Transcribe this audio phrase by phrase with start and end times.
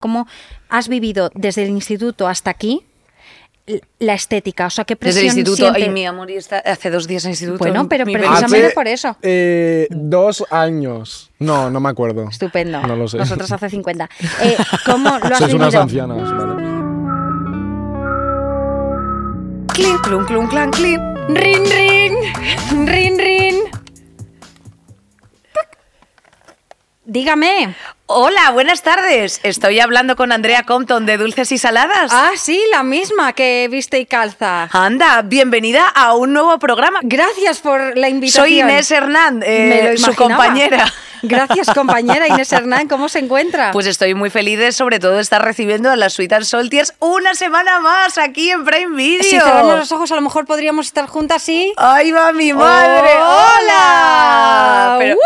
[0.00, 0.26] cómo
[0.70, 2.84] has vivido desde el instituto hasta aquí
[4.00, 6.58] la estética, o sea, qué Desde presión el instituto, siente- y mi amor, y está
[6.58, 7.58] hace dos días en instituto.
[7.58, 8.66] Bueno, pero precisamente.
[8.66, 9.16] Hace, por eso.
[9.22, 11.30] eh, dos años.
[11.38, 12.28] No, no me acuerdo.
[12.28, 12.80] Estupendo.
[12.84, 13.18] No lo sé.
[13.18, 14.08] Nosotros hace 50.
[14.42, 15.82] Eh, ¿Cómo lo has Sois unas vivido?
[15.82, 16.70] ancianas, vale.
[19.74, 21.00] Clink, clun, clun, clan, clink.
[21.28, 23.54] Rin, rin, rin, rin.
[27.10, 27.74] Dígame.
[28.06, 29.40] Hola, buenas tardes.
[29.42, 32.12] Estoy hablando con Andrea Compton de Dulces y Saladas.
[32.14, 34.68] Ah, sí, la misma que viste y calza.
[34.70, 37.00] Anda, bienvenida a un nuevo programa.
[37.02, 38.44] Gracias por la invitación.
[38.44, 40.86] Soy Inés Hernán, eh, su compañera.
[41.22, 42.86] Gracias, compañera Inés Hernán.
[42.86, 43.72] ¿Cómo se encuentra?
[43.72, 47.34] Pues estoy muy feliz de sobre todo estar recibiendo a las Sweet and Saltiers una
[47.34, 49.24] semana más aquí en Prime Video.
[49.24, 51.72] si cerramos los ojos, a lo mejor podríamos estar juntas, ¿sí?
[51.76, 53.10] ¡Ahí va mi madre!
[53.18, 54.94] ¡Hola!
[55.00, 55.16] Pero-.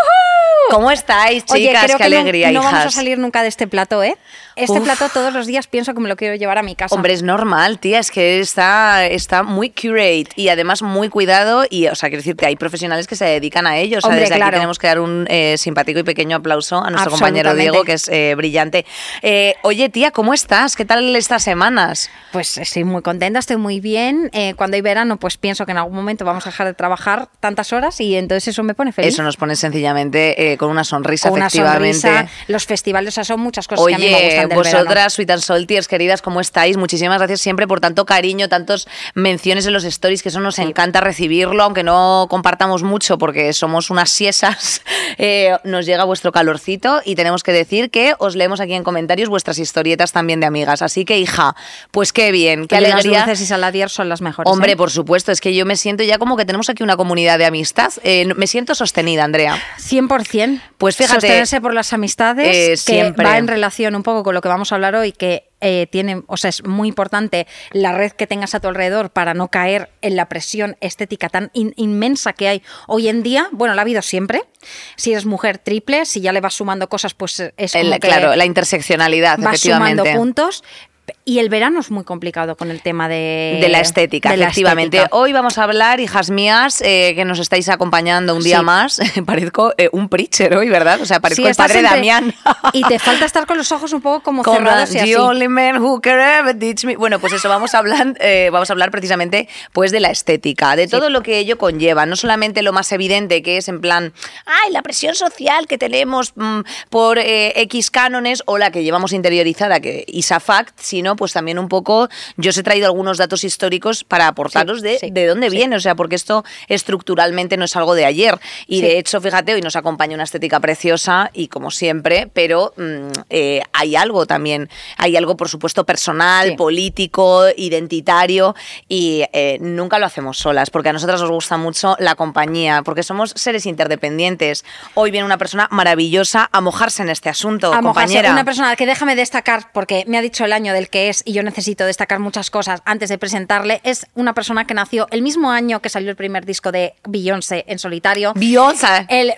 [0.71, 1.55] ¿Cómo estáis, chicas?
[1.57, 4.16] Oye, creo ¡Qué que no- alegría, no, vamos a salir nunca de este plato, ¿eh?
[4.57, 4.84] Este Uf.
[4.84, 6.95] plato todos los días pienso que me lo quiero llevar a mi casa.
[6.95, 11.89] Hombre, es normal, tía, es que está, está muy curate y además muy cuidado y,
[11.89, 13.98] o sea, quiero decir que hay profesionales que se dedican a ello.
[13.98, 14.48] O sea, Hombre, desde claro.
[14.51, 17.55] aquí tenemos que dar un eh, simpático y pequeño aplauso a nuestro compañero.
[17.55, 18.86] Diego, que es eh, brillante.
[19.23, 20.77] Eh, oye, tía, ¿cómo estás?
[20.77, 22.11] ¿Qué tal estas semanas?
[22.33, 24.31] Pues estoy muy contenta, estoy muy bien.
[24.56, 27.73] Cuando hay verano, pues pienso que en algún momento vamos a dejar de trabajar tantas
[27.73, 29.12] horas y entonces eso me pone feliz.
[29.12, 32.00] Eso nos pone sencillamente eh, con una sonrisa, una efectivamente.
[32.00, 34.58] sonrisa, los festivales, o sea, son muchas cosas que a mí me Oye, gustan del
[34.58, 35.10] vosotras, verano.
[35.10, 36.77] Sweet and Saltiers, queridas, ¿cómo estáis?
[36.77, 41.00] Muchísimas gracias siempre por tanto cariño, tantos menciones en los stories, que eso nos encanta
[41.00, 44.82] recibirlo, aunque no compartamos mucho porque somos unas siesas.
[45.18, 49.28] eh, nos llega vuestro calorcito y tenemos que decir que os leemos aquí en comentarios
[49.28, 50.82] vuestras historietas también de amigas.
[50.82, 51.55] Así que, hija,
[51.90, 53.18] pues qué bien, qué Oye, alegría.
[53.18, 54.50] Las dulces y saladier son las mejores.
[54.50, 54.77] Hombre, ¿eh?
[54.77, 57.46] por supuesto, es que yo me siento ya como que tenemos aquí una comunidad de
[57.46, 57.92] amistad.
[58.02, 59.58] Eh, me siento sostenida, Andrea.
[59.78, 60.23] 100%.
[60.78, 63.25] Pues fíjate, Sostenerse por las amistades, eh, que siempre.
[63.25, 66.22] va en relación un poco con lo que vamos a hablar hoy, que eh, tiene,
[66.27, 69.89] o sea, es muy importante la red que tengas a tu alrededor para no caer
[70.02, 73.48] en la presión estética tan in- inmensa que hay hoy en día.
[73.52, 74.42] Bueno, la ha habido siempre.
[74.96, 78.08] Si eres mujer triple, si ya le vas sumando cosas, pues es como El- que
[78.08, 80.62] claro, la interseccionalidad, vas sumando puntos.
[81.27, 84.45] Y el verano es muy complicado con el tema de, de la estética, de la
[84.45, 84.98] efectivamente.
[84.98, 85.17] estética.
[85.17, 88.64] Hoy vamos a hablar, hijas mías, eh, que nos estáis acompañando un día Sí.
[88.64, 89.01] más.
[89.27, 91.01] Parezco eh, un preacher hoy, ¿verdad?
[91.01, 92.35] O sea, parezco Sí, el padre entre- Damián.
[92.74, 95.14] Y te falta estar con los ojos un poco como Con cerrados y the así.
[95.14, 96.95] only man who can ever teach me.
[96.96, 100.77] Bueno, pues eso, vamos a hablar, eh, vamos a hablar precisamente pues de la estética,
[100.77, 104.12] de todo lo que ello conlleva, no solamente lo más evidente que es en plan,
[104.45, 106.61] ay, la presión social que tenemos mm,
[106.91, 110.41] por X cánones o la que llevamos interiorizada, que is a
[111.17, 114.98] pues también un poco, yo os he traído algunos datos históricos para aportaros Sí, de,
[114.98, 115.57] sí, de dónde sí.
[115.57, 118.39] viene, o sea, porque esto estructuralmente no es algo de ayer.
[118.67, 123.08] Y de hecho, fíjate, hoy nos acompaña una estética preciosa y como siempre, pero mm,
[123.30, 128.55] eh, hay algo también, hay algo por supuesto personal, político, identitario
[128.88, 133.03] y eh, nunca lo hacemos solas, porque a nosotras nos gusta mucho la compañía, porque
[133.03, 134.64] somos seres interdependientes.
[134.94, 138.14] Hoy viene una persona maravillosa a mojarse en este asunto, a mojarse.
[138.14, 138.32] compañera.
[138.32, 141.32] Una persona que déjame destacar, porque me ha dicho el año del que es y
[141.32, 145.50] yo necesito destacar muchas cosas antes de presentarle, es una persona que nació el mismo
[145.50, 148.32] año que salió el primer disco de Beyoncé en solitario.
[148.35, 149.06] Beyoncé.
[149.09, 149.35] El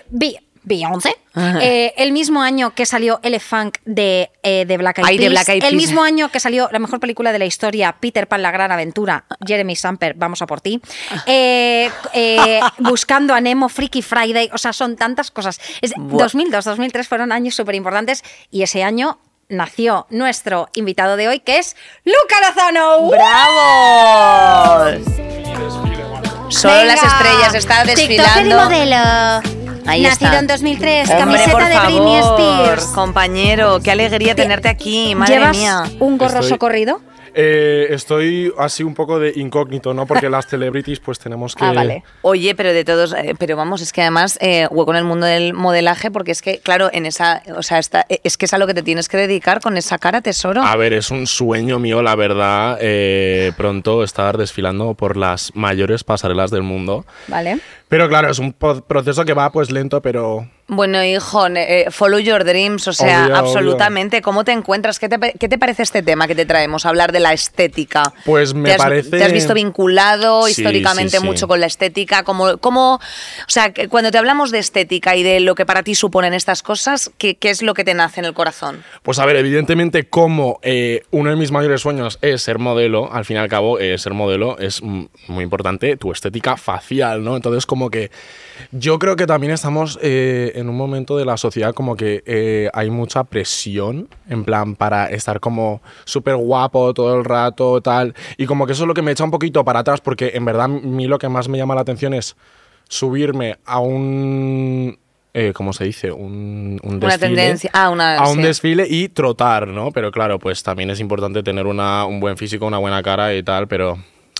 [0.67, 1.15] Beyoncé.
[1.61, 5.47] Eh, el mismo año que salió Elefunk de, eh, de Black Eyed Peas.
[5.49, 8.71] El mismo año que salió la mejor película de la historia, Peter Pan, la gran
[8.71, 10.81] aventura, Jeremy Samper, vamos a por ti.
[11.25, 15.61] Eh, eh, buscando a Nemo, Freaky Friday, o sea, son tantas cosas.
[15.81, 16.23] Es, Buah.
[16.23, 21.57] 2002, 2003 fueron años súper importantes y ese año nació nuestro invitado de hoy, que
[21.59, 23.09] es Luca Lozano.
[23.09, 25.07] ¡Bravo!
[26.49, 26.95] Solo Venga.
[26.95, 28.55] las estrellas está desfilando.
[28.63, 28.95] modelo.
[29.89, 30.39] Ahí Nacido está.
[30.39, 32.85] en 2003, Hombre, camiseta por de favor, Britney Spears.
[32.87, 35.83] Compañero, qué alegría Te- tenerte aquí, madre ¿Llevas mía.
[35.99, 36.99] un gorro Estoy- socorrido?
[37.39, 40.07] Eh, estoy así un poco de incógnito, ¿no?
[40.07, 41.65] Porque las celebrities pues tenemos que...
[41.65, 42.03] Ah, vale.
[42.23, 45.27] Oye, pero de todos, eh, pero vamos, es que además eh, hueco en el mundo
[45.27, 48.53] del modelaje, porque es que, claro, en esa, o sea, esta, eh, es que es
[48.53, 50.63] a lo que te tienes que dedicar con esa cara, tesoro.
[50.63, 56.03] A ver, es un sueño mío, la verdad, eh, pronto estar desfilando por las mayores
[56.03, 57.05] pasarelas del mundo.
[57.27, 57.59] Vale.
[57.89, 62.43] Pero claro, es un proceso que va pues lento, pero Bueno, hijo, eh, follow your
[62.43, 63.37] dreams, o sea, Obvio, obvio.
[63.37, 64.21] absolutamente.
[64.21, 64.99] ¿Cómo te encuentras?
[64.99, 66.85] ¿Qué te, qué te parece este tema que te traemos?
[66.85, 68.03] Hablar de la estética.
[68.25, 71.25] Pues me ¿Te has, parece- ¿Te has visto vinculado Sí, históricamente sí, sí.
[71.25, 72.23] mucho con la estética?
[72.23, 72.99] ¿Cómo, cómo, o
[73.47, 77.09] sea, cuando te hablamos de estética y de lo que para ti suponen estas cosas,
[77.17, 78.83] ¿qué, qué es lo que te nace en el corazón?
[79.03, 83.23] Pues a ver, evidentemente como eh, uno de mis mayores sueños es ser modelo, al
[83.23, 87.37] fin y al cabo eh, ser modelo es muy importante tu estética facial, ¿no?
[87.37, 88.09] Entonces como como que
[88.71, 92.71] yo creo que también estamos eh, en un momento de la sociedad como que eh,
[92.73, 98.15] hay mucha presión, en plan, para estar como súper guapo todo el rato, tal.
[98.35, 100.43] Y como que eso es lo que me echa un poquito para atrás, porque en
[100.43, 102.35] verdad a mí lo que más me llama la atención es
[102.89, 104.97] subirme a un
[105.35, 106.11] eh, ¿cómo se dice?
[106.11, 107.27] Un, un Una desfile.
[107.27, 107.69] tendencia.
[107.73, 108.17] Ah, una.
[108.17, 108.41] A un sí.
[108.41, 109.91] desfile y trotar, ¿no?
[109.91, 113.43] Pero claro, pues también es importante tener una, un buen físico, una buena cara y
[113.43, 113.99] tal, pero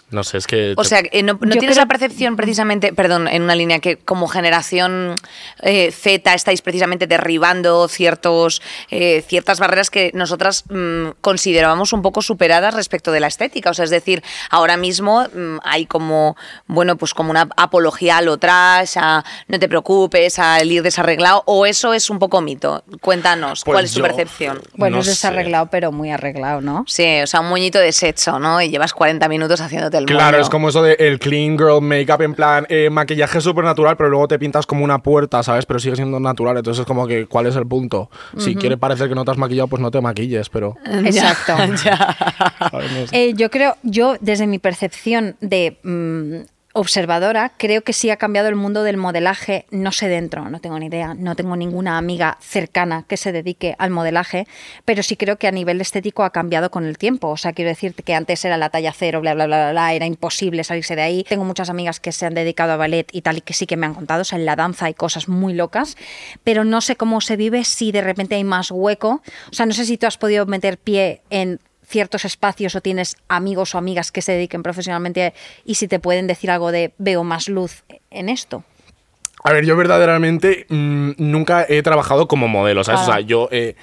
[0.09, 0.73] no sé, es que...
[0.77, 4.27] O sea, eh, no, tienes creo- la percepción precisamente, perdón, en una línea que como
[4.27, 5.15] generación
[5.61, 12.21] eh, Z estáis precisamente derribando ciertos, eh, ciertas barreras que nosotras mm, considerábamos un poco
[12.21, 13.69] superadas respecto de la estética.
[13.69, 16.37] O sea, es decir, ahora mismo mm, hay como,
[16.67, 21.43] bueno, pues como una apología a lo trash, a no te preocupes, al ir desarreglado,
[21.45, 22.83] o eso es un poco mito.
[23.01, 24.61] Cuéntanos, Pues ¿cuál es tu percepción?
[24.75, 25.11] Bueno, No es sé.
[25.11, 26.85] desarreglado, pero muy arreglado, ¿no?
[26.87, 28.61] Sí, o sea, un moñito de sexo, ¿no?
[28.61, 32.33] Y llevas 40 minutos haciéndote Claro, es como eso de el clean girl makeup, en
[32.33, 35.65] plan, eh, maquillaje súper natural, pero luego te pintas como una puerta, ¿sabes?
[35.65, 38.09] Pero sigue siendo natural, entonces es como que, ¿cuál es el punto?
[38.37, 40.75] Si quiere parecer que no te has maquillado, pues no te maquilles, pero...
[40.85, 41.55] Exacto.
[43.07, 43.07] sé.
[43.11, 48.49] Eh, yo creo, yo desde mi percepción de mm, observadora, creo que sí ha cambiado
[48.49, 49.65] el mundo del modelaje.
[49.71, 53.75] No sé dentro, no tengo ni idea, no tengo ninguna amiga cercana que se dedique
[53.79, 54.47] al modelaje,
[54.85, 57.29] pero sí creo que a nivel estético ha cambiado con el tiempo.
[57.29, 59.93] O sea, quiero decirte que antes era la talla cero, bla, bla, bla, bla, bla,
[59.93, 61.23] era imposible salirse de ahí.
[61.23, 63.75] Tengo muchas amigas que se han dedicado a ballet y tal, y que sí que
[63.75, 65.97] me han contado, o sea, en la danza hay cosas muy locas,
[66.43, 69.23] pero no sé cómo se vive si de repente hay más hueco.
[69.51, 73.15] O sea, no sé si tú has podido meter pie en ciertos espacios o tienes
[73.29, 75.33] amigos o amigas que se dediquen profesionalmente
[75.65, 78.63] y si te pueden decir algo de veo más luz en esto.
[79.43, 83.01] A ver, yo verdaderamente mm, nunca he trabajado como modelo, ¿sabes?
[83.01, 83.11] Claro.
[83.11, 83.75] O sea, yo eh,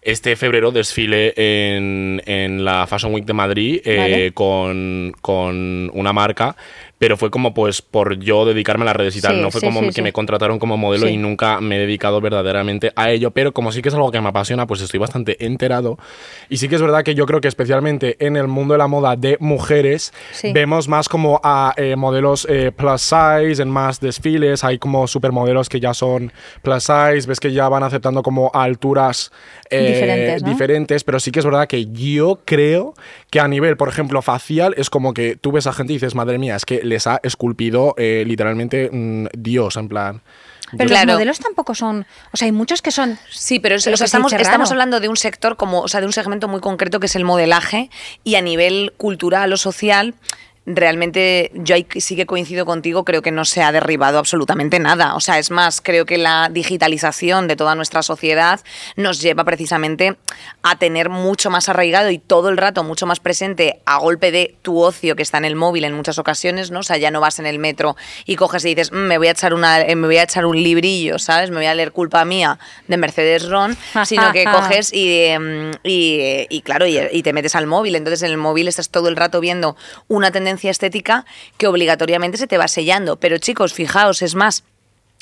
[0.00, 4.32] este febrero desfilé en, en la Fashion Week de Madrid eh, Vale.
[4.32, 6.56] con, con una marca,
[7.02, 9.60] pero fue como pues por yo dedicarme a las redes y tal, Sí, no fue
[9.60, 13.10] sí, como sí, que me contrataron como modelo y nunca me he dedicado verdaderamente a
[13.10, 15.98] ello, pero como sí que es algo que me apasiona, pues estoy bastante enterado.
[16.48, 18.86] Y sí que es verdad que yo creo que especialmente en el mundo de la
[18.86, 20.12] moda de mujeres,
[20.54, 25.68] vemos más como a eh, modelos eh, plus size en más desfiles, hay como supermodelos
[25.68, 26.32] que ya son
[26.62, 29.32] plus size, ves que ya van aceptando como a alturas
[29.70, 30.50] eh, Diferentes, ¿no?
[30.50, 32.94] diferentes, pero sí que es verdad que yo creo
[33.30, 36.14] que a nivel, por ejemplo, facial, es como que tú ves a gente y dices,
[36.14, 40.20] madre mía, es que les ha esculpido eh, literalmente mm, Dios, en plan...
[40.74, 41.04] Pero Claro.
[41.08, 44.06] los modelos tampoco son, o sea, hay muchos que son Sí, pero es- o sea,
[44.06, 47.06] estamos, estamos hablando de un sector como, o sea, de un segmento muy concreto que
[47.06, 47.90] es el modelaje
[48.24, 50.14] y a nivel cultural o social.
[50.64, 55.16] Realmente yo ahí sí que coincido contigo, creo que no se ha derribado absolutamente nada.
[55.16, 58.60] O sea, es más, creo que la digitalización de toda nuestra sociedad
[58.94, 60.16] nos lleva precisamente
[60.62, 64.54] a tener mucho más arraigado y todo el rato mucho más presente a golpe de
[64.62, 66.78] tu ocio que está en el móvil en muchas ocasiones, ¿no?
[66.78, 69.26] O sea, ya no vas en el metro y coges y dices, "Mm, me voy
[69.26, 71.50] a echar una eh, me voy a echar un librillo, ¿sabes?
[71.50, 74.44] Me voy a leer culpa mía de Mercedes Ron, sino que
[74.78, 77.96] coges y, em, y, y claro, y, y te metes al móvil.
[77.96, 79.76] Entonces en el móvil estás todo el rato viendo
[80.06, 81.24] una tendencia estética
[81.56, 83.16] que obligatoriamente se te va sellando.
[83.16, 84.64] Pero chicos, fijaos, es más,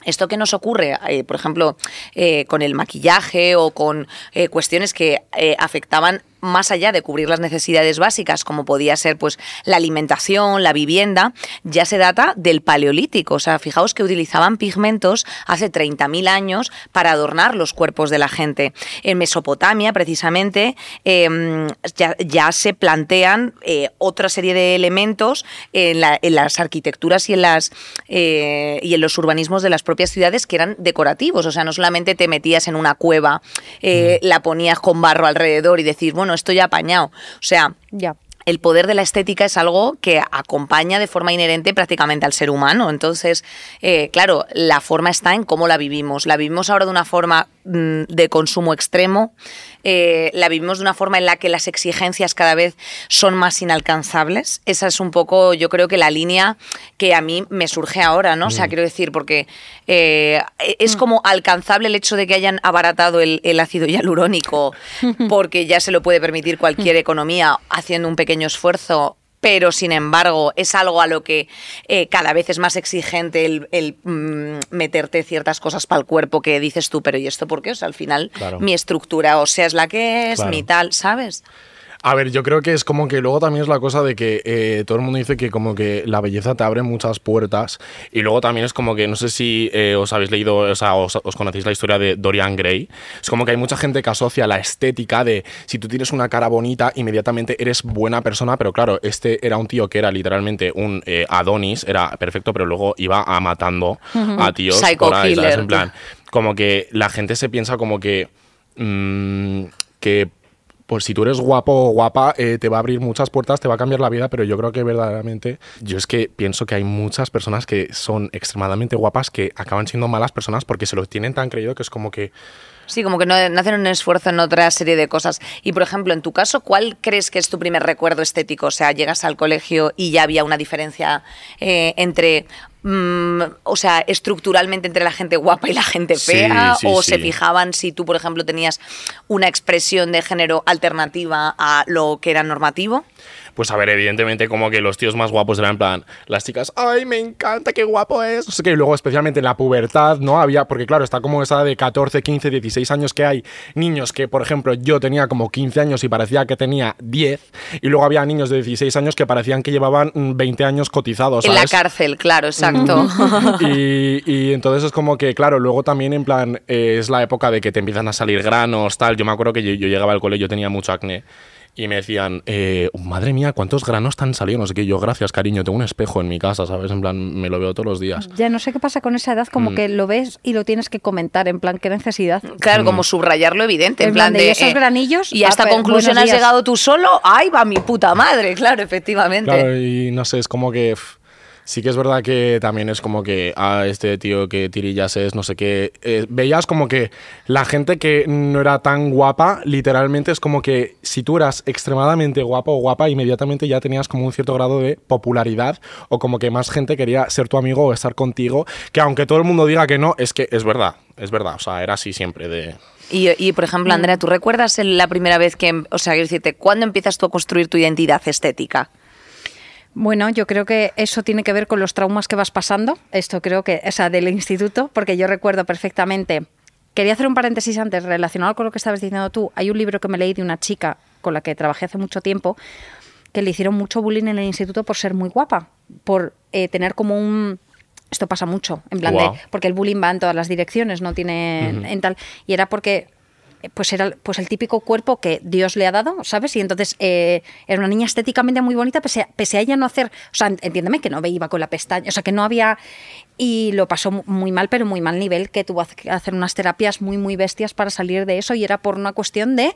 [0.05, 1.77] esto que nos ocurre, eh, por ejemplo,
[2.15, 5.23] eh, con el maquillaje o con eh, cuestiones que
[5.59, 10.73] afectaban más allá de cubrir las necesidades básicas, como podía ser pues la alimentación, la
[10.73, 11.33] vivienda,
[11.65, 13.35] ya se data del paleolítico.
[13.35, 18.29] O sea, fijaos que utilizaban pigmentos hace 30.000 años para adornar los cuerpos de la
[18.29, 18.73] gente.
[19.03, 21.67] En Mesopotamia, precisamente, eh,
[21.97, 27.35] ya, ya se plantean eh, otra serie de elementos en, la- en las arquitecturas y
[27.35, 27.71] en, las,
[28.09, 31.47] eh, y en los urbanismos de las propias ciudades que eran decorativos.
[31.47, 33.43] O sea, no solamente te metías en una cueva,
[33.83, 37.07] eh, la ponías con barro alrededor y decir, bueno, esto ya apañado.
[37.07, 38.17] O sea, ya.
[38.47, 42.51] el poder de la estética es algo que acompaña de forma inherente prácticamente al ser
[42.51, 42.91] humano.
[42.91, 43.45] Entonces,
[43.83, 46.27] eh, claro, la forma está en cómo la vivimos.
[46.27, 49.35] La vivimos ahora de una forma mm, de consumo extremo,
[49.85, 52.77] eh, la vivimos de una forma en la que las exigencias cada vez
[53.09, 54.63] son más inalcanzables.
[54.67, 56.57] Esa es un poco, yo creo que la línea
[56.97, 58.49] que a mí me surge ahora, ¿no?
[58.49, 59.47] O sea, quiero decir, porque
[59.87, 60.43] eh,
[60.79, 64.75] es como alcanzable el hecho de que hayan abaratado el, el ácido hialurónico,
[65.29, 69.17] porque ya se lo puede permitir cualquier economía haciendo un pequeño esfuerzo.
[69.41, 71.49] Pero, sin embargo, es algo a lo que
[71.89, 76.43] eh, cada vez es más exigente el, el, mm, meterte ciertas cosas para el cuerpo
[76.43, 77.71] que dices tú, pero ¿y esto por qué?
[77.71, 78.61] O sea, al final Claro.
[78.61, 80.51] mi estructura, o sea, es la que es, Claro.
[80.51, 81.43] mi tal, ¿sabes?
[82.03, 84.41] A ver, yo creo que es como que luego también es la cosa de que
[84.45, 87.79] eh, todo el mundo dice que como que la belleza te abre muchas puertas
[88.11, 90.95] y luego también es como que no sé si eh, os habéis leído, o sea,
[90.95, 92.89] os, os conocéis la historia de Dorian Gray.
[93.21, 96.31] Es como que hay mucha gente que asocia la estética de si tú tienes una
[96.31, 100.73] cara bonita, inmediatamente eres buena persona, pero claro, este era un tío que era literalmente
[100.75, 105.35] un eh, Adonis, era perfecto, pero luego iba a matando a tíos Psycho ahí.
[105.39, 105.93] En plan,
[106.31, 108.29] como que la gente se piensa como que
[108.77, 109.65] mm,
[110.01, 110.31] que
[110.91, 113.69] pues si tú eres guapo o guapa, eh, te va a abrir muchas puertas, te
[113.69, 116.75] va a cambiar la vida, pero yo creo que verdaderamente, yo es que pienso que
[116.75, 121.07] hay muchas personas que son extremadamente guapas que acaban siendo malas personas porque se lo
[121.07, 122.33] tienen tan creído que es como que
[122.87, 125.39] Sí, como que no, hacen un esfuerzo en otra serie de cosas.
[125.63, 128.67] Y, por ejemplo, en tu caso, ¿cuál crees que es tu primer recuerdo estético?
[128.67, 131.23] O sea, llegas al colegio y ya había una diferencia
[131.61, 132.47] eh, entre...
[132.83, 137.13] mm, o sea, estructuralmente entre la gente guapa y la gente fea, sí, o sí.
[137.13, 138.81] se fijaban si tú, por ejemplo, tenías
[139.29, 143.05] una expresión de género alternativa a lo que era normativo.
[143.55, 146.73] Pues a ver, evidentemente como que los tíos más guapos eran en plan, las chicas,
[146.77, 148.47] ay, me encanta, qué guapo es.
[148.47, 150.41] Sé qué, y luego especialmente en la pubertad, ¿no?
[150.41, 153.45] Había, porque claro, está como esa de 14, 15, 16 años que hay
[153.75, 157.41] niños que, por ejemplo, yo tenía como 15 años y parecía que tenía 10,
[157.83, 161.45] y luego había niños de 16 años que parecían que llevaban mm, 20 años cotizados,
[161.45, 162.70] En la cárcel, claro, exacto.
[163.61, 167.51] y, y entonces es como que, claro, luego también en plan, eh, es la época
[167.51, 169.17] de que te empiezan a salir granos, tal.
[169.17, 171.25] Yo me acuerdo que yo, yo llegaba al colegio, yo tenía mucho acné.
[171.77, 174.59] Y me decían, eh, madre mía, ¿cuántos granos te han salido?
[174.59, 174.85] No sé qué.
[174.85, 176.91] Yo, gracias, cariño, tengo un espejo en mi casa, ¿sabes?
[176.91, 178.29] En plan, me lo veo todos los días.
[178.35, 179.53] Ya no sé qué pasa con esa edad, Mm.
[179.53, 182.43] como que lo ves y lo tienes que comentar, en plan, qué necesidad.
[182.59, 184.47] Claro, como subrayar lo evidente, en En plan plan de, de...
[184.47, 185.33] ¿y esos granillos?
[185.33, 186.37] Y a Ah, esta conclusión has días.
[186.37, 188.55] llegado tú solo, ¡ay, va mi puta madre!
[188.57, 189.51] Claro, efectivamente.
[189.51, 190.95] Claro, y no sé, es como que.
[191.71, 195.37] Sí que es verdad que también es como que a este tío que tirillas es,
[195.37, 195.93] no sé qué.
[196.03, 197.13] eh, veías como que
[197.47, 202.43] la gente que no era tan guapa, literalmente es como que si tú eras extremadamente
[202.43, 206.51] guapo o guapa, inmediatamente ya tenías como un cierto grado de popularidad o como que
[206.51, 209.87] más gente quería ser tu amigo o estar contigo, que aunque todo el mundo diga
[209.87, 212.75] que no, es que es verdad, es verdad, o sea, era así siempre de...
[213.13, 216.55] Y, y, por ejemplo, Andrea, ¿tú recuerdas la primera vez que, o sea, quiero decirte,
[216.55, 218.91] ¿cuándo empiezas tú a construir tu identidad estética?
[220.01, 222.97] Bueno, yo creo que eso tiene que ver con los traumas que vas pasando.
[223.13, 226.45] Esto creo que, o sea, del instituto, porque yo recuerdo perfectamente.
[226.95, 229.53] Quería hacer un paréntesis antes relacionado con lo que estabas diciendo tú.
[229.57, 232.23] Hay un libro que me leí de una chica con la que trabajé hace mucho
[232.23, 232.57] tiempo
[233.33, 235.69] que le hicieron mucho bullying en el instituto por ser muy guapa,
[236.05, 237.59] por eh, tener como un
[238.11, 241.13] esto pasa mucho, en plan de porque el bullying va en todas las direcciones, no
[241.13, 242.17] tiene en tal
[242.47, 243.07] y era porque
[243.75, 246.57] pues era pues el típico cuerpo que Dios le ha dado, ¿sabes?
[246.57, 249.87] Y entonces eh, era una niña estéticamente muy bonita, pese a, pese a ella no
[249.87, 252.79] hacer, o sea, entiéndeme que no iba con la pestaña, o sea, que no había
[253.37, 256.55] y lo pasó mu- muy mal, pero muy mal nivel, que tuvo que hacer unas
[256.55, 259.75] terapias muy muy bestias para salir de eso y era por una cuestión de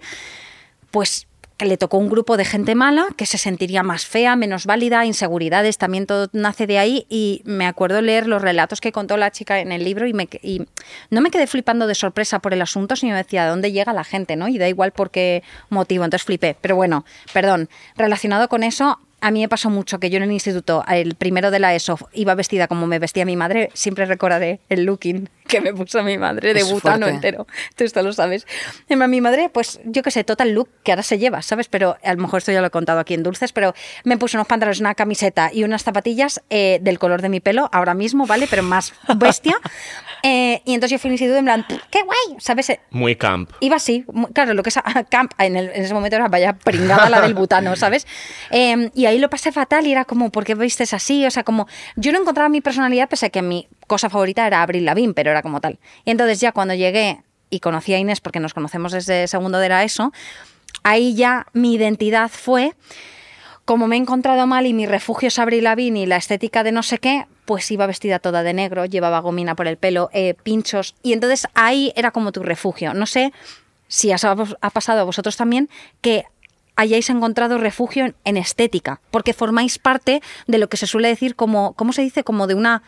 [0.90, 4.66] pues que le tocó un grupo de gente mala que se sentiría más fea, menos
[4.66, 9.16] válida, inseguridades, también todo nace de ahí y me acuerdo leer los relatos que contó
[9.16, 10.66] la chica en el libro y, me, y
[11.10, 14.04] no me quedé flipando de sorpresa por el asunto, sino decía, ¿a dónde llega la
[14.04, 14.36] gente?
[14.36, 14.48] ¿no?
[14.48, 16.56] Y da igual por qué motivo, entonces flipé.
[16.60, 20.32] Pero bueno, perdón, relacionado con eso, a mí me pasó mucho que yo en el
[20.32, 24.60] instituto, el primero de la ESO, iba vestida como me vestía mi madre, siempre recordaré
[24.68, 27.14] el looking que me puso mi madre de Es butano fuerte.
[27.14, 27.46] entero
[27.76, 28.46] tú esto lo sabes.
[28.88, 31.68] Mi madre, pues yo qué sé, total look que ahora se lleva, ¿sabes?
[31.68, 33.74] Pero a lo mejor esto ya lo he contado aquí en Dulces, pero
[34.04, 37.68] me puso unos pantalones, una camiseta y unas zapatillas eh, del color de mi pelo
[37.72, 38.46] ahora mismo, ¿vale?
[38.48, 39.56] Pero más bestia.
[40.26, 42.38] Eh, y entonces yo fui al instituto en plan, ¡qué guay!
[42.40, 42.70] ¿Sabes?
[42.70, 43.50] Eh, Muy camp.
[43.60, 44.78] Iba así, mu- claro, lo que es
[45.10, 48.06] camp en, el- en ese momento era vaya pringada la del butano, ¿sabes?
[48.50, 51.26] Eh, y ahí lo pasé fatal y era como, ¿por qué vistes así?
[51.26, 54.62] O sea, como, yo no encontraba mi personalidad, pese a que mi cosa favorita era
[54.62, 55.78] Abril Lavín, pero era como tal.
[56.04, 59.68] Y entonces ya cuando llegué y conocí a Inés, porque nos conocemos desde segundo de
[59.68, 60.12] la ESO,
[60.82, 62.74] ahí ya mi identidad fue
[63.64, 66.72] como me he encontrado mal y mi refugio es Avril Lavigne y la estética de
[66.72, 70.34] no sé qué, pues iba vestida toda de negro, llevaba gomina por el pelo, eh,
[70.42, 72.92] pinchos, y entonces ahí era como tu refugio.
[72.92, 73.32] No sé
[73.88, 75.70] si ha pasado a vosotros también
[76.02, 76.24] que
[76.76, 81.34] hayáis encontrado refugio en, en estética, porque formáis parte de lo que se suele decir
[81.34, 82.24] como, ¿cómo se dice?
[82.24, 82.82] Como de una...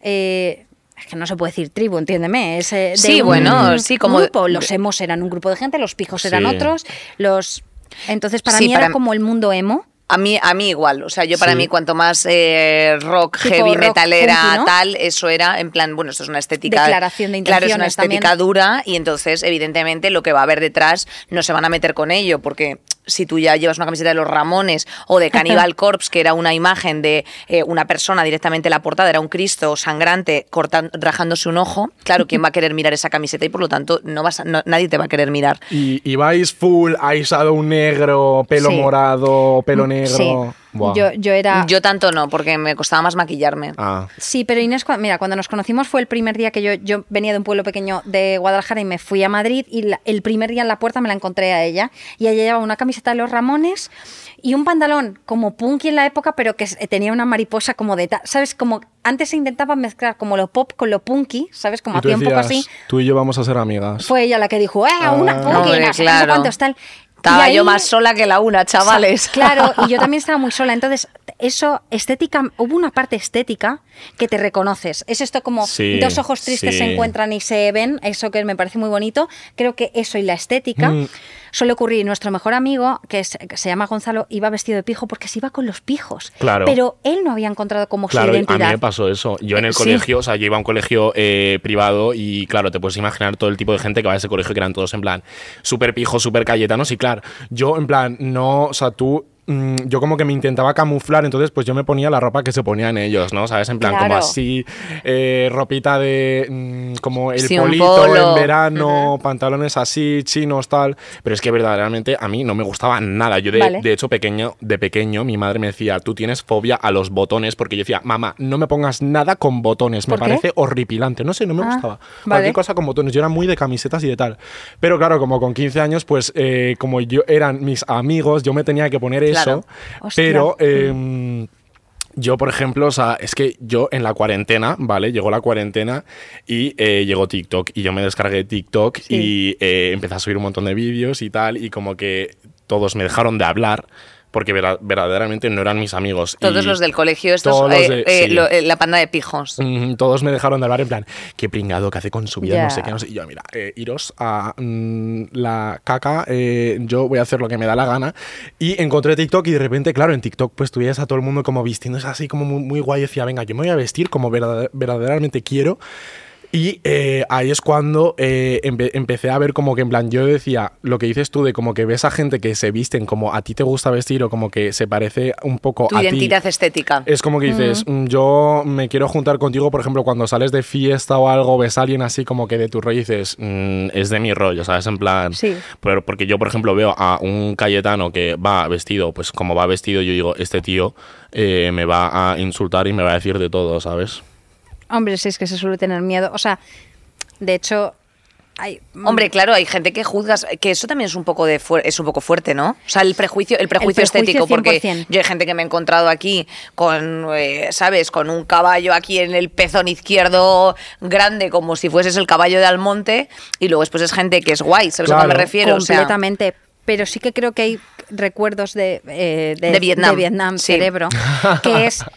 [0.00, 0.66] eh,
[0.98, 2.58] es que no se puede decir tribu, entiéndeme.
[2.58, 4.48] Es, eh, de Sí, un bueno, sí, como- grupo.
[4.48, 6.56] Los emos eran un grupo de gente, los pijos eran Sí.
[6.56, 6.84] otros,
[7.18, 7.62] los...
[8.08, 9.86] Entonces para Sí, mí para- era como el mundo emo.
[10.12, 11.58] A mí, a mí igual, o sea, yo para Sí.
[11.58, 14.64] mí cuanto más eh, rock, Tipo heavy, rock metalera, punky, ¿no?
[14.64, 16.82] tal, eso era en plan, bueno, esto es una estética...
[16.82, 18.38] Declaración de Claro, es una intenciones estética también.
[18.46, 21.94] dura y entonces, evidentemente, lo que va a haber detrás no se van a meter
[21.94, 25.74] con ello porque si tú ya llevas una camiseta de los Ramones o de Cannibal
[25.76, 29.28] Corpse, que era una imagen de eh, una persona directamente en la portada, era un
[29.28, 31.90] Cristo sangrante cortando, rajándose un ojo.
[32.04, 33.44] Claro, ¿quién va a querer mirar esa camiseta?
[33.44, 35.58] Y por lo tanto, no vas a- no- nadie te va a querer mirar.
[35.70, 38.76] Y, y vais full, aisado un negro, pelo Sí.
[38.76, 40.16] morado, pelo negro.
[40.16, 40.32] Sí.
[40.72, 41.64] Yo, yo era.
[41.66, 43.72] Yo tanto no, porque me costaba más maquillarme.
[43.76, 44.06] Ah.
[44.18, 47.32] Sí, pero Inés, mira, cuando nos conocimos fue el primer día que yo, yo venía
[47.32, 50.50] de un pueblo pequeño de Guadalajara y me fui a Madrid y la- el primer
[50.50, 53.16] día en la puerta me la encontré a ella y ella llevaba una camiseta de
[53.16, 53.90] los Ramones
[54.42, 58.08] y un pantalón como punky en la época, pero que tenía una mariposa como de,
[58.24, 58.54] ¿sabes?
[58.54, 61.82] Como antes se intentaba mezclar como lo pop con lo punky, ¿sabes?
[61.82, 62.64] Como hacía un poco así.
[62.86, 64.06] tú y yo vamos a ser amigas.
[64.06, 65.40] Fue ella la que dijo, ¡eh, una Ah.
[65.40, 65.56] punky!
[65.56, 66.32] Hombre, no sé, no sé claro.
[66.32, 66.76] cuántos, tal.
[67.20, 69.28] Estaba yo más sola que la una, chavales.
[69.28, 70.72] Claro, y yo también estaba muy sola.
[70.72, 71.08] Entonces,
[71.38, 73.80] eso, estética, hubo una parte estética
[74.18, 75.04] que te reconoces.
[75.06, 76.78] Es esto como Sí, dos ojos tristes sí.
[76.78, 79.28] se encuentran y se ven, eso que me parece muy bonito.
[79.56, 81.08] Creo que eso y la estética Mm.
[81.52, 82.04] Suele ocurrir.
[82.06, 85.38] Nuestro mejor amigo, que, es- que se llama Gonzalo, iba vestido de pijo porque se
[85.38, 86.32] iba con los pijos.
[86.38, 86.64] Claro.
[86.64, 88.70] Pero él no había encontrado como Claro, su a mí identidad.
[88.70, 89.36] me pasó eso.
[89.40, 89.78] Yo en el Sí.
[89.84, 93.36] colegio, o sea, yo iba a un colegio eh, privado y claro, te puedes imaginar
[93.36, 95.22] todo el tipo de gente que va a ese colegio que eran todos en plan
[95.62, 99.24] súper pijos, súper cayetanos y claro, yo en plan, no, o sea, tú...
[99.50, 102.52] mm, Yo como que me intentaba camuflar, entonces pues yo me ponía la ropa que
[102.52, 103.46] se ponían ellos, ¿no?
[103.48, 103.68] ¿Sabes?
[103.68, 104.64] En plan, como así,
[105.04, 110.96] eh, ropita de mm, como el Sí, polito en verano, pantalones así, chinos, tal.
[111.22, 113.38] Pero es que verdaderamente a mí no me gustaba nada.
[113.38, 113.80] Yo de, Vale.
[113.82, 117.56] de hecho, pequeño, de pequeño, mi madre me decía, tú tienes fobia a los botones,
[117.56, 121.24] porque yo decía, mamá, no me pongas nada con botones, me parece horripilante.
[121.24, 121.94] No sé, no me Ah, gustaba.
[121.98, 122.24] vale.
[122.24, 123.12] Cualquier cosa con botones.
[123.12, 124.38] Yo era muy de camisetas y de tal.
[124.80, 128.64] Pero claro, como con 15 años, pues eh, como yo eran mis amigos, yo me
[128.64, 129.39] tenía que poner Claro.
[130.14, 130.56] Pero.
[130.58, 131.46] em,
[132.16, 135.12] yo, por ejemplo, o sea, es que yo en la cuarentena, ¿vale?
[135.12, 136.04] Llegó la cuarentena
[136.46, 137.70] y eh, llegó TikTok.
[137.72, 141.30] Y yo me descargué TikTok y eh, empecé a subir un montón de vídeos y
[141.30, 141.56] tal.
[141.56, 143.86] Y como que todos me dejaron de hablar
[144.30, 146.36] porque vera- verdaderamente no eran mis amigos.
[146.40, 148.30] Todos Y los del colegio, estos, eh, de- eh, sí.
[148.30, 149.56] lo- eh, la panda de pijos.
[149.58, 151.06] Mm, Todos me dejaron de hablar en plan,
[151.36, 152.64] qué pringado que hace con su vida, Ya.
[152.64, 153.08] no sé qué, no sé.
[153.08, 157.48] Y yo, mira, eh, iros a mm, la caca, eh, yo voy a hacer lo
[157.48, 158.14] que me da la gana.
[158.58, 161.24] Y encontré TikTok y de repente, claro, en TikTok pues tú veías a todo el
[161.24, 163.00] mundo como vistiéndose así como muy, muy guay.
[163.00, 165.78] Y decía, venga, yo me voy a vestir como verdad- verdaderamente quiero.
[166.52, 170.26] Y eh, ahí es cuando eh, empe- empecé a ver como que en plan, yo
[170.26, 173.32] decía, lo que dices tú de como que ves a gente que se visten como
[173.34, 176.06] a ti te gusta vestir o como que se parece un poco Tu a ti.
[176.06, 177.04] identidad estética.
[177.06, 180.62] Es como que dices, mm, yo me quiero juntar contigo, por ejemplo, cuando sales de
[180.64, 183.88] fiesta o algo, ves a alguien así como que de tu rollo y dices, mm,
[183.94, 184.86] es de mi rollo, ¿sabes?
[184.88, 185.54] En plan, Sí.
[185.80, 189.66] pero porque yo, por ejemplo, veo a un Cayetano que va vestido, pues como va
[189.66, 190.94] vestido, yo digo, este tío
[191.32, 194.22] eh, me va a insultar y me va a decir de todo, ¿sabes?
[194.90, 196.30] Hombre, sí, es que se suele tener miedo.
[196.34, 196.58] O sea,
[197.38, 197.94] de hecho,
[198.58, 198.80] hay.
[199.04, 201.98] Hombre, claro, hay gente que juzgas, que eso también es un poco de fuer- es
[201.98, 202.70] un poco fuerte, ¿no?
[202.70, 205.06] O sea, el prejuicio, el prejuicio, prejuicio estético, porque 100%.
[205.08, 208.10] yo hay gente que me he encontrado aquí con, eh, ¿sabes?
[208.10, 212.66] Con un caballo aquí en el pezón izquierdo grande, como si fueses el caballo de
[212.66, 213.28] Almonte,
[213.60, 215.40] y luego después es gente que es guay, ¿sabes a qué me Claro.
[215.40, 215.76] refiero?
[215.76, 216.54] O sea, completamente.
[216.84, 220.10] pero sí que creo que hay recuerdos de, eh, De Vietnam.
[220.10, 220.72] de Vietnam, Sí.
[220.72, 221.08] cerebro,
[221.62, 222.04] que es.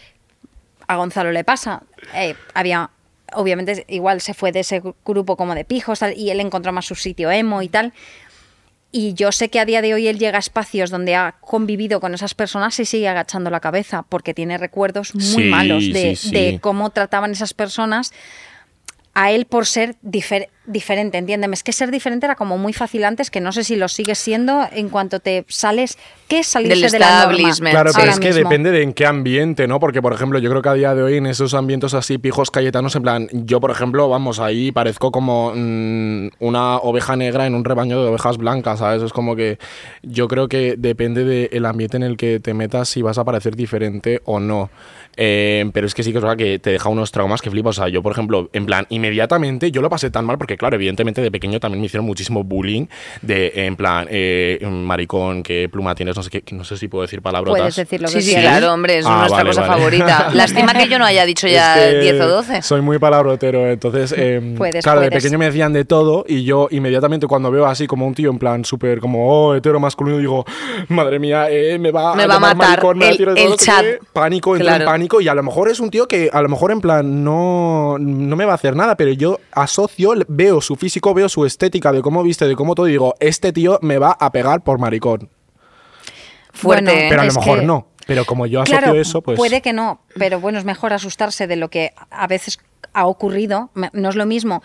[0.87, 1.83] A Gonzalo le pasa.
[2.13, 2.89] eh, había.
[3.35, 6.85] Obviamente, igual se fue de ese grupo como de pijos tal, y él encontró más
[6.85, 7.91] su sitio emo y tal.
[8.91, 11.99] Y yo sé que a día de hoy él llega a espacios donde ha convivido
[11.99, 16.15] con esas personas y sigue agachando la cabeza porque tiene recuerdos muy Sí, malos de,
[16.15, 16.31] sí, sí.
[16.31, 18.11] de cómo trataban esas personas
[19.15, 21.53] a él por ser difer- diferente, entiéndeme.
[21.53, 24.17] Es que ser diferente era como muy fácil antes, que no sé si lo sigues
[24.17, 25.97] siendo en cuanto te sales.
[26.27, 27.51] ¿Qué es salirse Del de la norma?
[27.69, 28.43] Claro, pero es que mismo?
[28.49, 29.79] depende de en qué ambiente, ¿no?
[29.79, 32.49] Porque, por ejemplo, yo creo que a día de hoy en esos ambientes así pijos
[32.49, 37.53] cayetanos, en plan, yo, por ejemplo, vamos, ahí parezco como mm, una oveja negra en
[37.53, 39.03] un rebaño de ovejas blancas, ¿sabes?
[39.03, 39.59] Es como que
[40.01, 43.55] yo creo que depende del ambiente en el que te metas si vas a parecer
[43.55, 44.71] diferente o no.
[45.15, 47.77] Eh, pero es que sí que es verdad que te deja unos traumas que flipas.
[47.77, 50.75] O sea, yo, por ejemplo, en plan, inmediatamente yo lo pasé tan mal porque, claro,
[50.75, 52.87] evidentemente de pequeño también me hicieron muchísimo bullying
[53.21, 57.03] de, en plan, eh, maricón, qué pluma tienes, no sé qué, no sé si puedo
[57.03, 57.59] decir palabrotas.
[57.61, 59.73] Puedes decir lo que Sí, sí, claro, hombre, es Ah, nuestra vale, cosa vale.
[59.73, 60.29] favorita.
[60.33, 62.61] Lástima que yo no haya dicho ya Es que 10 o 12.
[62.61, 66.67] Soy muy palabrotero, entonces, eh, Puedes, claro, de pequeño me decían de todo y yo
[66.71, 70.45] inmediatamente cuando veo así como un tío en plan súper como, oh, hetero masculino, digo,
[70.89, 73.51] madre mía, eh, me va Me va a llamar matar maricón, me va a el-
[73.51, 73.81] el chat.
[73.81, 73.99] qué".
[74.11, 74.83] Pánico, Claro.
[74.83, 77.23] en pánico y a lo mejor es un tío que a lo mejor en plan
[77.23, 81.45] no, no me va a hacer nada, pero yo asocio, veo su físico, veo su
[81.45, 84.63] estética, de cómo viste, de cómo todo y digo, este tío me va a pegar
[84.63, 85.29] por maricón.
[86.51, 86.91] Fuerte.
[86.91, 87.07] Bueno.
[87.09, 87.87] Pero a lo mejor que- no.
[88.05, 89.37] Pero como yo asocio Claro, eso, pues...
[89.37, 92.59] puede que no, pero bueno, es mejor asustarse de lo que a veces
[92.91, 93.69] ha ocurrido.
[93.93, 94.61] No es lo mismo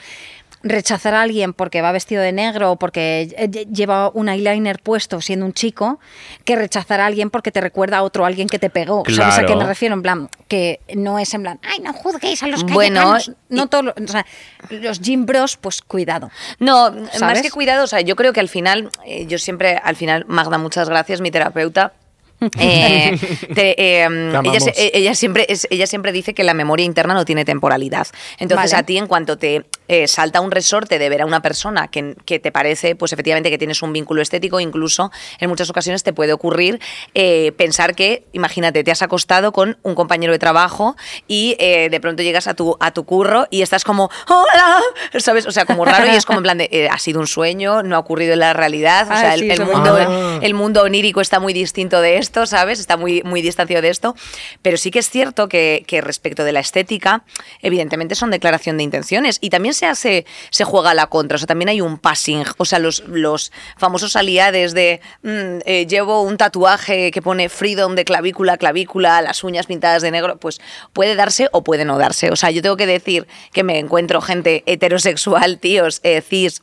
[0.62, 5.21] rechazar a alguien porque va vestido de negro o porque lle- lleva un eyeliner puesto
[5.21, 6.01] siendo un chico
[6.44, 9.05] que rechazar a alguien porque te recuerda a otro alguien que te pegó.
[9.09, 9.61] ¿Sabes a qué Claro.
[9.61, 9.94] me refiero?
[9.94, 13.29] En plan, que no es en plan, ay, no juzguéis a los Bueno, callejanos".
[13.29, 14.27] y- no todos, los- o sea,
[14.71, 16.31] los gym bros, pues cuidado.
[16.59, 16.90] No,
[17.21, 20.25] más que cuidado, o sea, yo creo que al final, eh, yo siempre, al final,
[20.27, 21.92] Magda, muchas gracias, mi terapeuta.
[22.59, 23.18] eh,
[23.55, 24.09] te- eh,
[24.44, 28.07] ella, se- eh, ella siempre ella siempre dice que la memoria interna no tiene temporalidad.
[28.38, 28.81] Entonces Vale.
[28.83, 32.14] a ti en cuanto te eh, salta un resorte de ver a una persona que,
[32.27, 36.12] que te parece, pues efectivamente que tienes un vínculo estético, incluso en muchas ocasiones te
[36.12, 36.79] puede ocurrir
[37.14, 40.94] eh, pensar que, imagínate, te has acostado con un compañero de trabajo
[41.27, 44.81] y eh, de pronto llegas a tu, a tu curro y estás como, hola,
[45.18, 45.46] ¿sabes?
[45.46, 47.83] O sea, como raro y es como en plan de, eh, ha sido un sueño,
[47.83, 50.38] no ha ocurrido en la realidad, o Ah, sea, el, sí, el somos mundo, Ah.
[50.42, 52.80] el mundo onírico está muy distinto de esto, ¿sabes?
[52.80, 54.14] Está muy, muy distanciado de esto.
[54.62, 57.24] Pero sí que es cierto que, respecto de la estética,
[57.62, 59.38] evidentemente son declaración de intenciones.
[59.40, 61.36] Y también se hace, se juega a la contra.
[61.36, 62.44] O sea, también hay un passing.
[62.58, 67.94] O sea, los, los famosos aliades de mm, eh, llevo un tatuaje que pone freedom
[67.94, 70.38] de clavícula, clavícula, las uñas pintadas de negro.
[70.38, 70.60] Pues
[70.92, 72.30] puede darse o puede no darse.
[72.30, 76.62] O sea, yo tengo que decir que me encuentro gente heterosexual, tíos, eh, cis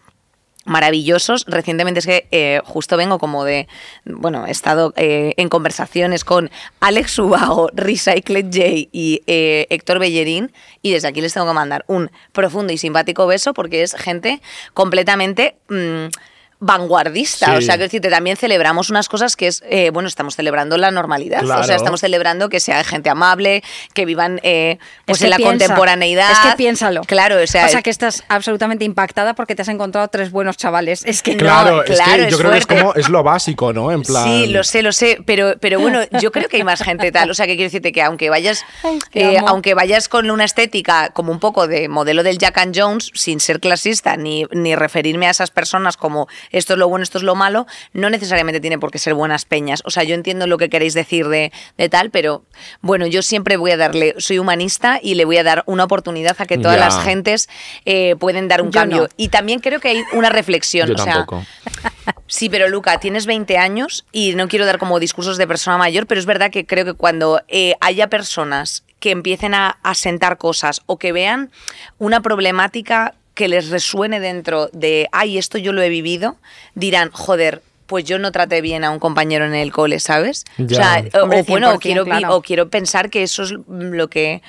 [0.66, 1.46] maravillosos.
[1.48, 3.68] Recientemente es que eh, justo vengo como de,
[4.04, 6.52] bueno, he estado eh, en conversaciones con
[6.82, 10.52] Alex Ubago, Recycled J y eh, Héctor Bellerín
[10.82, 14.42] y desde aquí les tengo que mandar un profundo y simpático beso porque es gente
[14.74, 15.56] completamente...
[15.70, 16.08] mm,
[16.60, 17.52] vanguardista, Sí.
[17.58, 20.92] o sea, que decirte, también celebramos unas cosas que es, eh, bueno, estamos celebrando la
[20.92, 23.64] normalidad, o sea, estamos celebrando que sea gente amable,
[23.94, 26.32] que vivan eh, pues Es que en la piensa, contemporaneidad.
[26.32, 27.02] Es que piénsalo.
[27.02, 31.04] Claro, o sea, que estás absolutamente impactada porque te has encontrado tres buenos chavales.
[31.06, 33.22] Es que Claro, No, es claro, que yo es creo que es como, es lo
[33.24, 33.92] básico, ¿no?
[33.92, 34.24] En plan.
[34.24, 37.30] Sí, lo sé, lo sé, pero, pero bueno, yo creo que hay más gente tal.
[37.30, 41.10] O sea, que quiero decirte que aunque vayas, Ay, eh, aunque vayas con una estética
[41.10, 45.28] como un poco de modelo del Jack and Jones, sin ser clasista ni, ni referirme
[45.28, 48.80] a esas personas como esto es lo bueno, esto es lo malo, no necesariamente tiene
[48.80, 49.82] por qué ser buenas peñas.
[49.86, 52.44] O sea, yo entiendo lo que queréis decir de, de tal, pero
[52.82, 56.36] bueno, yo siempre voy a darle, soy humanista y le voy a dar una oportunidad
[56.40, 56.86] a que todas Ya.
[56.86, 57.50] las gentes
[57.86, 59.02] eh, pueden dar un Yo cambio.
[59.04, 59.08] no.
[59.18, 60.88] Y también creo que hay una reflexión.
[60.90, 61.26] Yo o sea.
[62.28, 66.08] Sí, pero Luca, tienes 20 años y no quiero dar como discursos de persona mayor,
[66.08, 70.38] pero es verdad que creo que cuando eh, haya personas que empiecen a, a sentar
[70.38, 71.52] cosas o que vean
[72.00, 76.38] una problemática que les resuene dentro de, ay, esto yo lo he vivido,
[76.74, 80.44] dirán, joder, pues yo no traté bien a un compañero en el cole, ¿sabes?
[80.58, 80.66] Ya.
[80.66, 80.70] O
[81.12, 82.36] sea, o- Hombre, o, bueno, o 100%, quiero, vi- claro.
[82.36, 84.42] o quiero pensar que eso es lo que...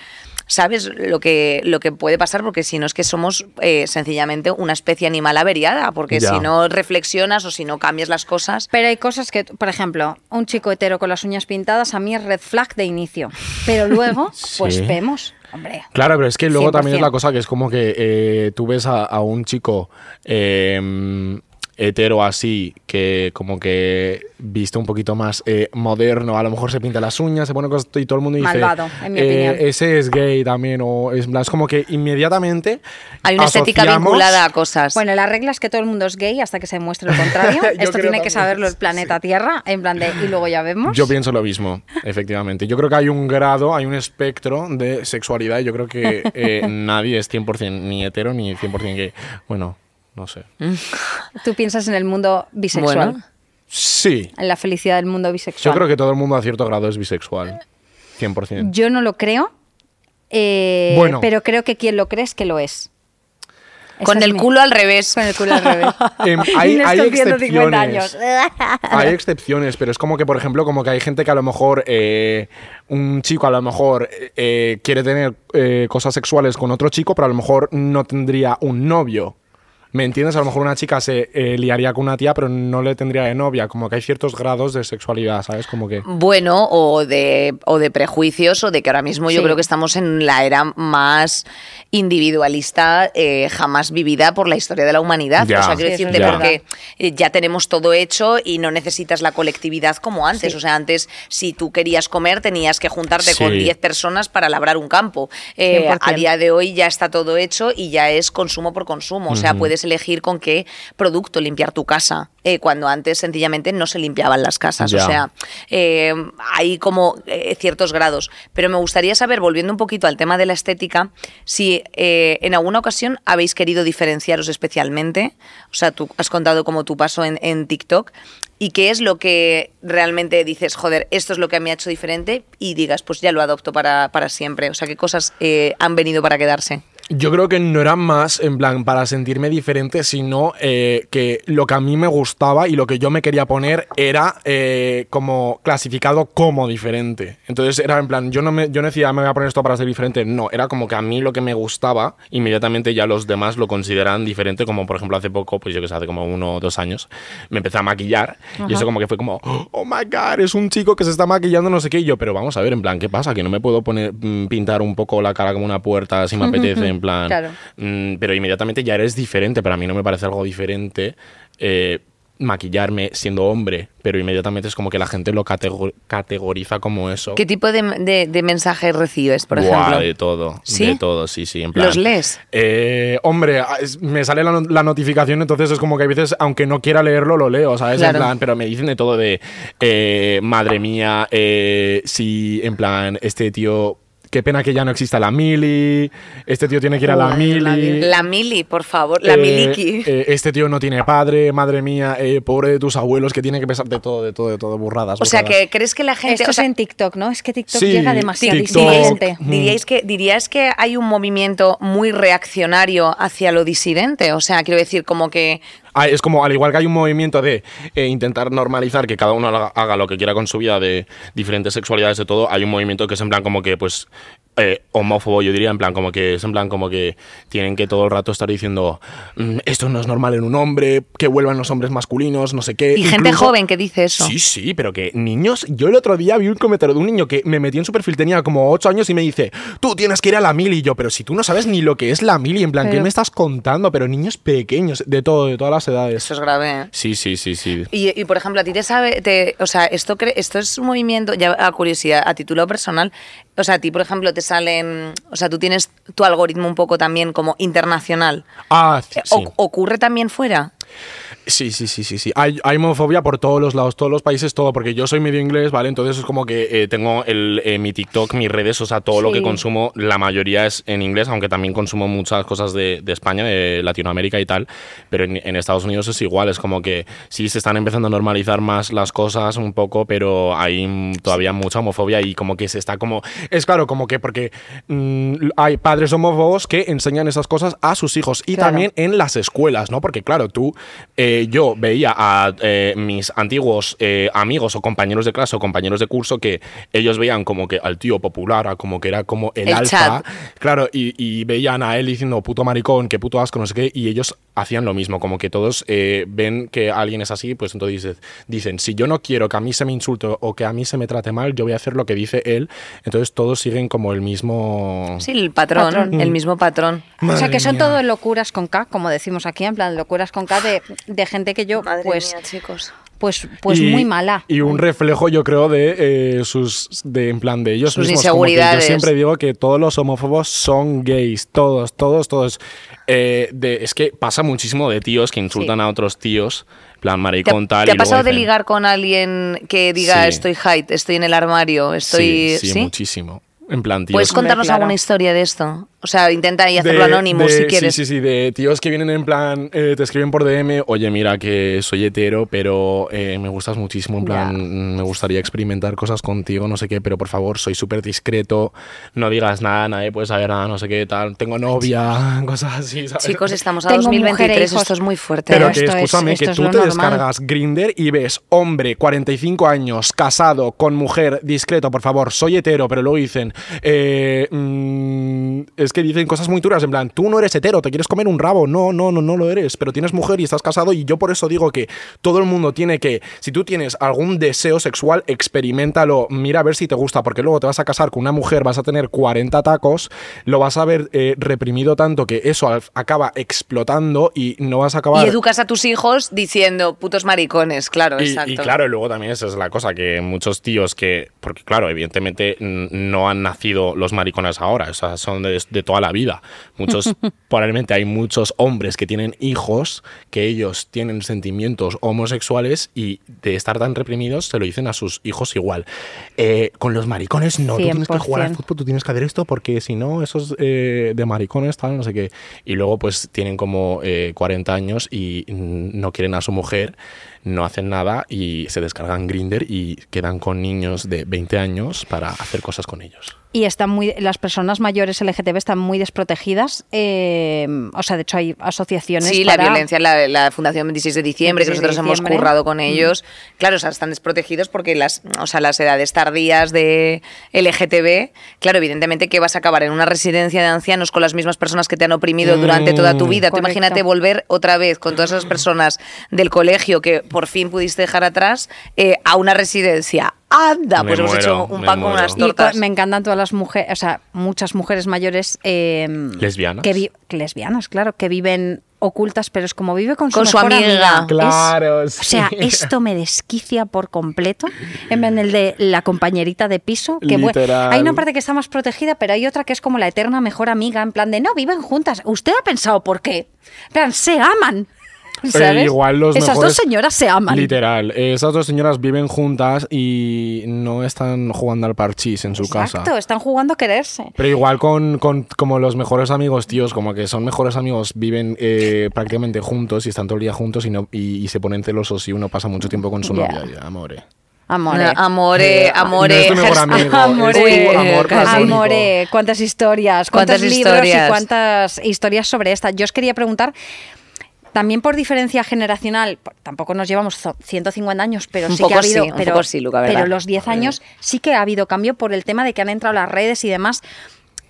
[0.48, 2.44] ¿Sabes lo que, lo que puede pasar?
[2.44, 6.30] Porque si no es que somos eh, sencillamente una especie animal averiada, porque Ya.
[6.34, 10.16] si no reflexionas o si no cambias las cosas, Pero hay cosas que, por ejemplo,
[10.30, 13.28] un chico hetero con las uñas pintadas a mí es red flag de inicio.
[13.66, 15.82] Pero luego, pues vemos, hombre.
[15.92, 17.04] Claro, pero es que luego también es 100%.
[17.04, 19.90] la cosa que es como que eh, tú ves a, a un chico
[20.24, 21.40] eh,
[21.76, 26.80] hetero así, que como que viste un poquito más eh, moderno, a lo mejor se
[26.80, 28.48] pinta las uñas, se pone cosas y todo el mundo dice...
[28.48, 29.68] Malvado, en mi eh, opinión.
[29.68, 32.80] Ese es gay también, o es, es como que inmediatamente...
[33.22, 34.94] hay una estética vinculada a cosas.
[34.94, 37.16] Bueno, la regla es que todo el mundo es gay hasta que se muestre lo
[37.16, 37.60] contrario.
[37.78, 38.78] Yo Esto tiene que saberlo el sí.
[38.78, 40.96] planeta Tierra, en plan de, y luego ya vemos.
[40.96, 42.66] Yo pienso lo mismo, efectivamente.
[42.66, 46.22] Yo creo que hay un grado, hay un espectro de sexualidad y yo creo que
[46.34, 49.12] eh, nadie es 100% ni hetero ni 100% gay.
[49.46, 49.76] Bueno,
[50.16, 50.42] no sé.
[51.44, 53.24] Tú piensas en el mundo bisexual, Bueno.
[53.68, 55.72] Sí, en la felicidad del mundo bisexual.
[55.72, 57.60] yo creo que todo el mundo a cierto grado es bisexual.
[58.20, 58.70] 100%.
[58.70, 59.50] Yo no lo creo,
[60.30, 61.20] eh, Bueno.
[61.20, 62.90] pero creo que quien lo cree es que lo es.
[64.04, 65.14] Con el mi- culo al revés.
[65.14, 65.86] Con el culo al revés.
[66.26, 68.04] Em, hay, hay con 150 años.
[68.14, 68.52] excepciones.
[68.82, 71.42] Hay excepciones, pero es como que, por ejemplo, como que hay gente que a lo
[71.42, 72.48] mejor, eh,
[72.88, 77.24] un chico a lo mejor eh, quiere tener eh, cosas sexuales con otro chico, pero
[77.24, 79.36] a lo mejor no tendría un novio.
[79.96, 80.36] ¿Me entiendes?
[80.36, 83.22] A lo mejor una chica se eh, liaría con una tía, pero no le tendría
[83.22, 83.66] de novia.
[83.66, 85.66] Como que hay ciertos grados de sexualidad, ¿sabes?
[85.66, 86.02] Como que...
[86.04, 89.96] Bueno, o de, o de prejuicios, o de que ahora mismo yo creo que estamos
[89.96, 91.46] en la era más
[91.90, 95.46] individualista eh, jamás vivida por la historia de la humanidad.
[95.46, 95.60] Ya.
[95.60, 96.62] O sea, quiero Sí, decirte, porque
[97.14, 100.52] ya tenemos todo hecho y no necesitas la colectividad como antes.
[100.52, 100.56] Sí.
[100.58, 103.58] O sea, antes, si tú querías comer, tenías que juntarte con Sí.
[103.60, 105.30] 10 personas para labrar un campo.
[105.56, 105.98] Eh, 100%.
[106.02, 109.30] a día de hoy ya está todo hecho y ya es consumo por consumo.
[109.30, 109.60] O sea, Ujú.
[109.60, 114.40] puedes elegir con qué producto limpiar tu casa, eh, cuando antes sencillamente no se limpiaban
[114.40, 114.90] las casas.
[114.92, 115.02] Ya.
[115.02, 115.30] O sea,
[115.68, 116.14] eh,
[116.52, 118.30] hay como eh, ciertos grados.
[118.52, 121.10] Pero me gustaría saber, volviendo un poquito al tema de la estética,
[121.44, 125.34] si en alguna ocasión habéis querido diferenciaros especialmente.
[125.72, 128.12] O sea, tú has contado como tu paso en, en TikTok.
[128.58, 131.90] ¿Y qué es lo que realmente dices, joder, esto es lo que me ha hecho
[131.90, 132.44] diferente?
[132.58, 134.70] Y digas, pues ya lo adopto para, para siempre.
[134.70, 135.32] O sea, ¿qué cosas
[135.80, 136.82] han venido para quedarse?
[137.08, 141.64] Yo creo que no era más, en plan, para sentirme diferente, sino eh, que lo
[141.64, 145.60] que a mí me gustaba y lo que yo me quería poner era eh, como
[145.62, 147.38] clasificado como diferente.
[147.46, 149.46] Entonces era en plan, yo no, me, yo no decía, "Ah, me voy a poner
[149.46, 150.24] esto para ser diferente.
[150.24, 153.68] No, era como que a mí lo que me gustaba, inmediatamente ya los demás lo
[153.68, 154.66] consideran diferente.
[154.66, 157.08] Como por ejemplo hace poco, pues yo que sé, hace como uno o dos años,
[157.50, 158.36] me empecé a maquillar.
[158.68, 159.40] Y eso como que fue como,
[159.70, 162.00] oh my god, es un chico que se está maquillando, no sé qué.
[162.00, 163.32] Y yo, pero vamos a ver, en plan, ¿qué pasa?
[163.32, 166.36] Que no me puedo poner, mm, pintar un poco la cara como una puerta si
[166.36, 167.28] me apetece, en plan.
[167.28, 167.50] Claro.
[167.76, 169.62] Mm, pero inmediatamente ya eres diferente.
[169.62, 171.14] Pero a mí no me parece algo diferente
[171.58, 172.00] eh,
[172.38, 173.88] maquillarme siendo hombre.
[174.02, 177.34] Pero inmediatamente es como que la gente lo catego- categoriza como eso.
[177.34, 180.00] ¿Qué tipo de, de- de mensajes recibes, por Buah, ejemplo?
[180.00, 180.60] de todo.
[180.62, 180.84] ¿Sí?
[180.86, 181.62] De todo, sí, sí.
[181.62, 182.38] En plan, ¿Los lees?
[182.52, 186.66] eh, hombre, a- es- me sale la notificación, entonces es como que a veces, aunque
[186.66, 187.98] no quiera leerlo, lo leo, ¿sabes?
[188.00, 188.18] Claro.
[188.18, 189.40] En plan, pero me dicen de todo de,
[189.80, 193.98] eh, madre mía, eh, si, en plan, este tío,
[194.36, 196.10] qué pena que ya no exista la mili,
[196.44, 198.00] este tío tiene que ir a la Joder, la mili.
[198.00, 200.02] La mili, por favor, la eh, miliki.
[200.06, 203.60] eh, este tío no tiene padre, madre mía, eh, pobre de tus abuelos que tiene
[203.60, 205.22] que pesar de todo, de todo, de todo, burradas.
[205.22, 206.34] o sea, que crees que la gente...
[206.34, 207.30] Esto o sea, es en TikTok, ¿no?
[207.30, 209.38] Es que TikTok Sí, llega diríais, gente.
[209.40, 209.50] Mm.
[209.50, 214.34] diríais que, ¿Dirías que hay un movimiento muy reaccionario hacia lo disidente?
[214.34, 215.62] O sea, quiero decir, como que...
[215.98, 219.32] Ah, es como, al igual que hay un movimiento de eh, intentar normalizar que cada
[219.32, 222.70] uno haga, lo que quiera con su vida de diferentes sexualidades, de todo, hay un
[222.70, 224.06] movimiento que es en plan como que, pues,
[224.56, 227.16] eh, homófobo, yo diría, en plan como que es en plan como que
[227.48, 229.00] tienen que todo el rato estar diciendo
[229.36, 232.74] "Mm, esto no es normal en un hombre, que vuelvan los hombres masculinos, no sé
[232.74, 232.94] qué.
[232.96, 234.26] Y gente joven que dice eso.
[234.26, 235.66] Sí, sí, pero que niños.
[235.68, 237.92] Yo el otro día vi un comentario de un niño que me metió en su
[237.92, 240.78] perfil, tenía como 8 años y me dice: Tú tienes que ir a la mili.
[240.78, 242.90] Y yo, pero si tú no sabes ni lo que es la mili, en plan,
[242.90, 243.92] ¿qué me estás contando?
[243.92, 246.16] Pero niños pequeños, de todo, de todas las edades.
[246.24, 246.84] Eso es grave, ¿eh?
[246.92, 247.84] Sí, sí, sí, sí.
[247.90, 250.86] Y, y, por ejemplo, a ti te sabe, te, o sea, esto, esto es un
[250.86, 253.12] movimiento, ya a curiosidad, a título personal,
[253.56, 256.74] o sea, a ti, por ejemplo, te salen, o sea, tú tienes tu algoritmo un
[256.74, 258.44] poco también como internacional.
[258.70, 259.20] Ah, sí.
[259.56, 260.72] ¿Ocurre también fuera?
[261.46, 262.32] Sí, sí, sí, sí, sí.
[262.34, 265.40] Hay, hay homofobia por todos los lados, todos los países, todo, porque yo soy medio
[265.40, 265.88] inglés, ¿vale?
[265.88, 269.20] Entonces es como que eh, tengo el, eh, mi TikTok, mis redes, o sea, todo
[269.22, 273.12] lo que consumo, la mayoría es en inglés, aunque también consumo muchas cosas de, de
[273.12, 274.66] España, de Latinoamérica y tal,
[275.08, 278.10] pero en, en Estados Unidos es igual, es como que sí se están empezando a
[278.10, 282.78] normalizar más las cosas un poco, pero hay todavía mucha homofobia y como que se
[282.78, 283.22] está como...
[283.50, 284.50] Es claro, como que porque
[284.88, 288.70] mm, hay padres homófobos que enseñan esas cosas a sus hijos y Claro.
[288.70, 290.00] también en las escuelas, ¿no?
[290.00, 290.74] Porque claro, tú,
[291.16, 296.00] eh, yo veía a eh, mis antiguos eh, amigos o compañeros de clase o compañeros
[296.00, 296.60] de curso que
[296.92, 300.22] ellos veían como que al tío popular, a como que era como el, El alfa,
[300.22, 300.26] chat.
[300.58, 303.90] claro, y, y veían a él diciendo puto maricón, que puto asco, no sé qué,
[303.94, 307.74] y ellos hacían lo mismo, como que todos eh, ven que alguien es así, pues
[307.74, 310.64] entonces dice- dicen, si yo no quiero que a mí se me insulte o que
[310.64, 312.68] a mí se me trate mal, yo voy a hacer lo que dice él,
[313.04, 315.16] entonces todos siguen como el mismo...
[315.20, 316.20] Sí, el patrón, Patrón.
[316.20, 317.02] el mismo patrón.
[317.20, 317.84] o sea, que son mía.
[317.84, 321.54] todo locuras con K, como decimos aquí, en plan locuras con K de, de gente
[321.54, 322.92] que yo, Madre pues, mía, chicos.
[323.18, 324.44] pues, pues Y- muy mala.
[324.48, 325.94] Y un reflejo, yo creo, de
[326.40, 326.88] eh, sus.
[327.04, 328.24] de en plan de ellos Sus mismos.
[328.24, 328.80] Inseguridades.
[328.84, 331.48] yo siempre digo que todos los homófobos son gays.
[331.48, 332.60] Todos, todos, todos.
[333.06, 335.82] Eh, de, es que pasa muchísimo de tíos que insultan Sí.
[335.82, 336.66] a otros tíos.
[336.96, 337.84] en plan ¿Te, maricón tal.
[337.84, 340.28] te ha y pasado de dicen- ligar con alguien que diga Sí.
[340.30, 342.56] estoy height, estoy en el armario, estoy...
[342.58, 343.42] Sí, sí, muchísimo.
[343.68, 344.14] En plan, tíos.
[344.14, 344.76] ¿Puedes Hombre, contarnos claro.
[344.82, 345.88] alguna historia de esto?
[346.02, 347.92] O sea, intenta ahí hacerlo De- anónimo de- si quieres.
[347.94, 351.10] Sí, sí, sí, de tíos que vienen en plan, eh, te escriben por DM, oye,
[351.10, 356.22] mira que soy hetero, pero eh, me gustas muchísimo, en plan, me gustaría experimentar cosas
[356.22, 358.72] contigo, no sé qué, pero por favor, soy súper discreto,
[359.14, 363.08] no digas nada, nadie puede saber nada, no sé qué, tal, tengo novia, cosas así,
[363.08, 363.24] ¿sabes?
[363.24, 364.82] Chicos, estamos a Tengo mujer e 2023, hijos.
[364.82, 365.52] esto es muy fuerte.
[365.54, 365.72] Pero ¿eh?
[365.72, 366.86] que es- escúchame, esto que es tú te normal.
[366.88, 372.86] descargas Grinder y ves hombre, 45 años, casado, con mujer, discreto, por favor, soy hetero,
[372.86, 373.52] pero luego dicen,
[373.82, 377.90] eh, mm, es que dicen cosas muy duras, en plan, tú no eres hetero, te
[377.90, 380.62] quieres comer un rabo, no, no, no, no lo eres, pero tienes mujer y estás
[380.62, 381.88] casado y yo por eso digo que
[382.20, 386.76] todo el mundo tiene que, si tú tienes algún deseo sexual, experimentalo, mira a ver
[386.76, 389.08] si te gusta, porque luego te vas a casar con una mujer, vas a tener
[389.08, 390.10] 40 tacos,
[390.44, 394.98] lo vas a ver eh, reprimido tanto que eso acaba explotando y no vas a
[394.98, 395.26] acabar...
[395.26, 398.52] Y educas a tus hijos diciendo putos maricones, claro, Y, exacto.
[398.52, 401.88] y claro, y luego también esa es la cosa, que muchos tíos que, porque claro,
[401.88, 406.42] evidentemente no han nacido los maricones ahora, o sea, son de, de toda la vida.
[406.76, 407.14] Muchos,
[407.48, 413.78] probablemente hay muchos hombres que tienen hijos, que ellos tienen sentimientos homosexuales y de estar
[413.78, 415.86] tan reprimidos se lo dicen a sus hijos igual.
[416.36, 418.56] Eh, con los maricones no, tú tienes que jugar al 100%.
[418.56, 422.02] fútbol, tú tienes que hacer esto porque si no, esos eh, de maricones, tal, no
[422.02, 422.30] sé qué.
[422.64, 426.96] Y luego pues tienen como eh, 40 años y no quieren a su mujer,
[427.46, 432.30] no hacen nada y se descargan Grinder y quedan con niños de 20 años para
[432.30, 433.36] hacer cosas con ellos.
[433.56, 436.84] Y están muy, las personas mayores LGTB están muy desprotegidas.
[436.92, 439.30] eh, o sea, de hecho hay asociaciones.
[439.30, 442.36] Sí, para- la violencia, la, la Fundación 26 de diciembre, que 26 de nosotros hemos
[442.38, 443.24] currado con ellos.
[443.56, 447.22] Claro, o sea, están desprotegidos porque las, o sea, las edades tardías de
[447.54, 451.56] LGTB, claro, evidentemente que vas a acabar en una residencia de ancianos con las mismas
[451.56, 453.50] personas que te han oprimido durante toda tu vida.
[453.50, 455.98] Tú imagínate volver otra vez con todas esas personas
[456.30, 460.34] del colegio que por fin pudiste dejar atrás eh, a una residencia.
[460.48, 461.02] ¡Anda!
[461.02, 462.76] Me Pues hemos hecho un pan con unas Y tortas.
[462.76, 465.58] me encantan todas las mujeres, o sea, muchas mujeres mayores.
[465.64, 466.06] eh,
[466.38, 466.82] ¿Lesbianas?
[466.82, 470.72] Que lesbianas, claro, que viven ocultas, pero es como vive con su, Con su mejor
[470.72, 471.18] amiga.
[471.20, 472.56] Es- Claro, O sea, sí.
[472.60, 474.68] esto me desquicia por completo.
[475.10, 477.18] En plan, el de la compañerita de piso.
[477.20, 477.92] Que bueno, Literal.
[477.92, 480.40] hay una parte que está más protegida, pero hay otra que es como la eterna
[480.40, 481.02] mejor amiga.
[481.02, 482.22] En plan de no, viven juntas.
[482.24, 483.48] ¿Usted ha pensado por qué?
[483.88, 484.86] En plan, se aman.
[485.42, 485.84] Eh, ¿Sabes?
[485.84, 487.56] igual los Esas mejores- dos señoras se aman.
[487.56, 492.64] Literal, eh, esas dos señoras viven juntas y no están jugando al parchís en su
[492.64, 493.18] Exacto, casa.
[493.18, 494.32] están jugando a quererse.
[494.36, 498.56] Pero igual con, con- como los mejores amigos, tíos, como que son mejores amigos, viven
[498.60, 501.84] eh, prácticamente juntos y están todo el día juntos y, no, y, y se ponen
[501.84, 503.64] celosos si uno pasa mucho tiempo con su novia.
[503.72, 504.24] Ya, amore.
[504.68, 505.04] Amore.
[505.04, 508.32] No, amore, Eh, amore, no es amigo, Amore, es amor.
[508.34, 511.26] Amore, cuántas historias, cuántos Cuántas libros historias.
[511.26, 512.90] y cuántas historias sobre esta.
[512.90, 513.72] Yo os quería preguntar,
[514.76, 518.94] también por diferencia generacional, tampoco nos llevamos zo- 150 años, pero Un sí poco que
[518.96, 521.86] ha habido, sí, pero, poco sí, Luca, pero los 10 años sí que ha habido
[521.86, 524.02] cambio por el tema de que han entrado las redes y demás.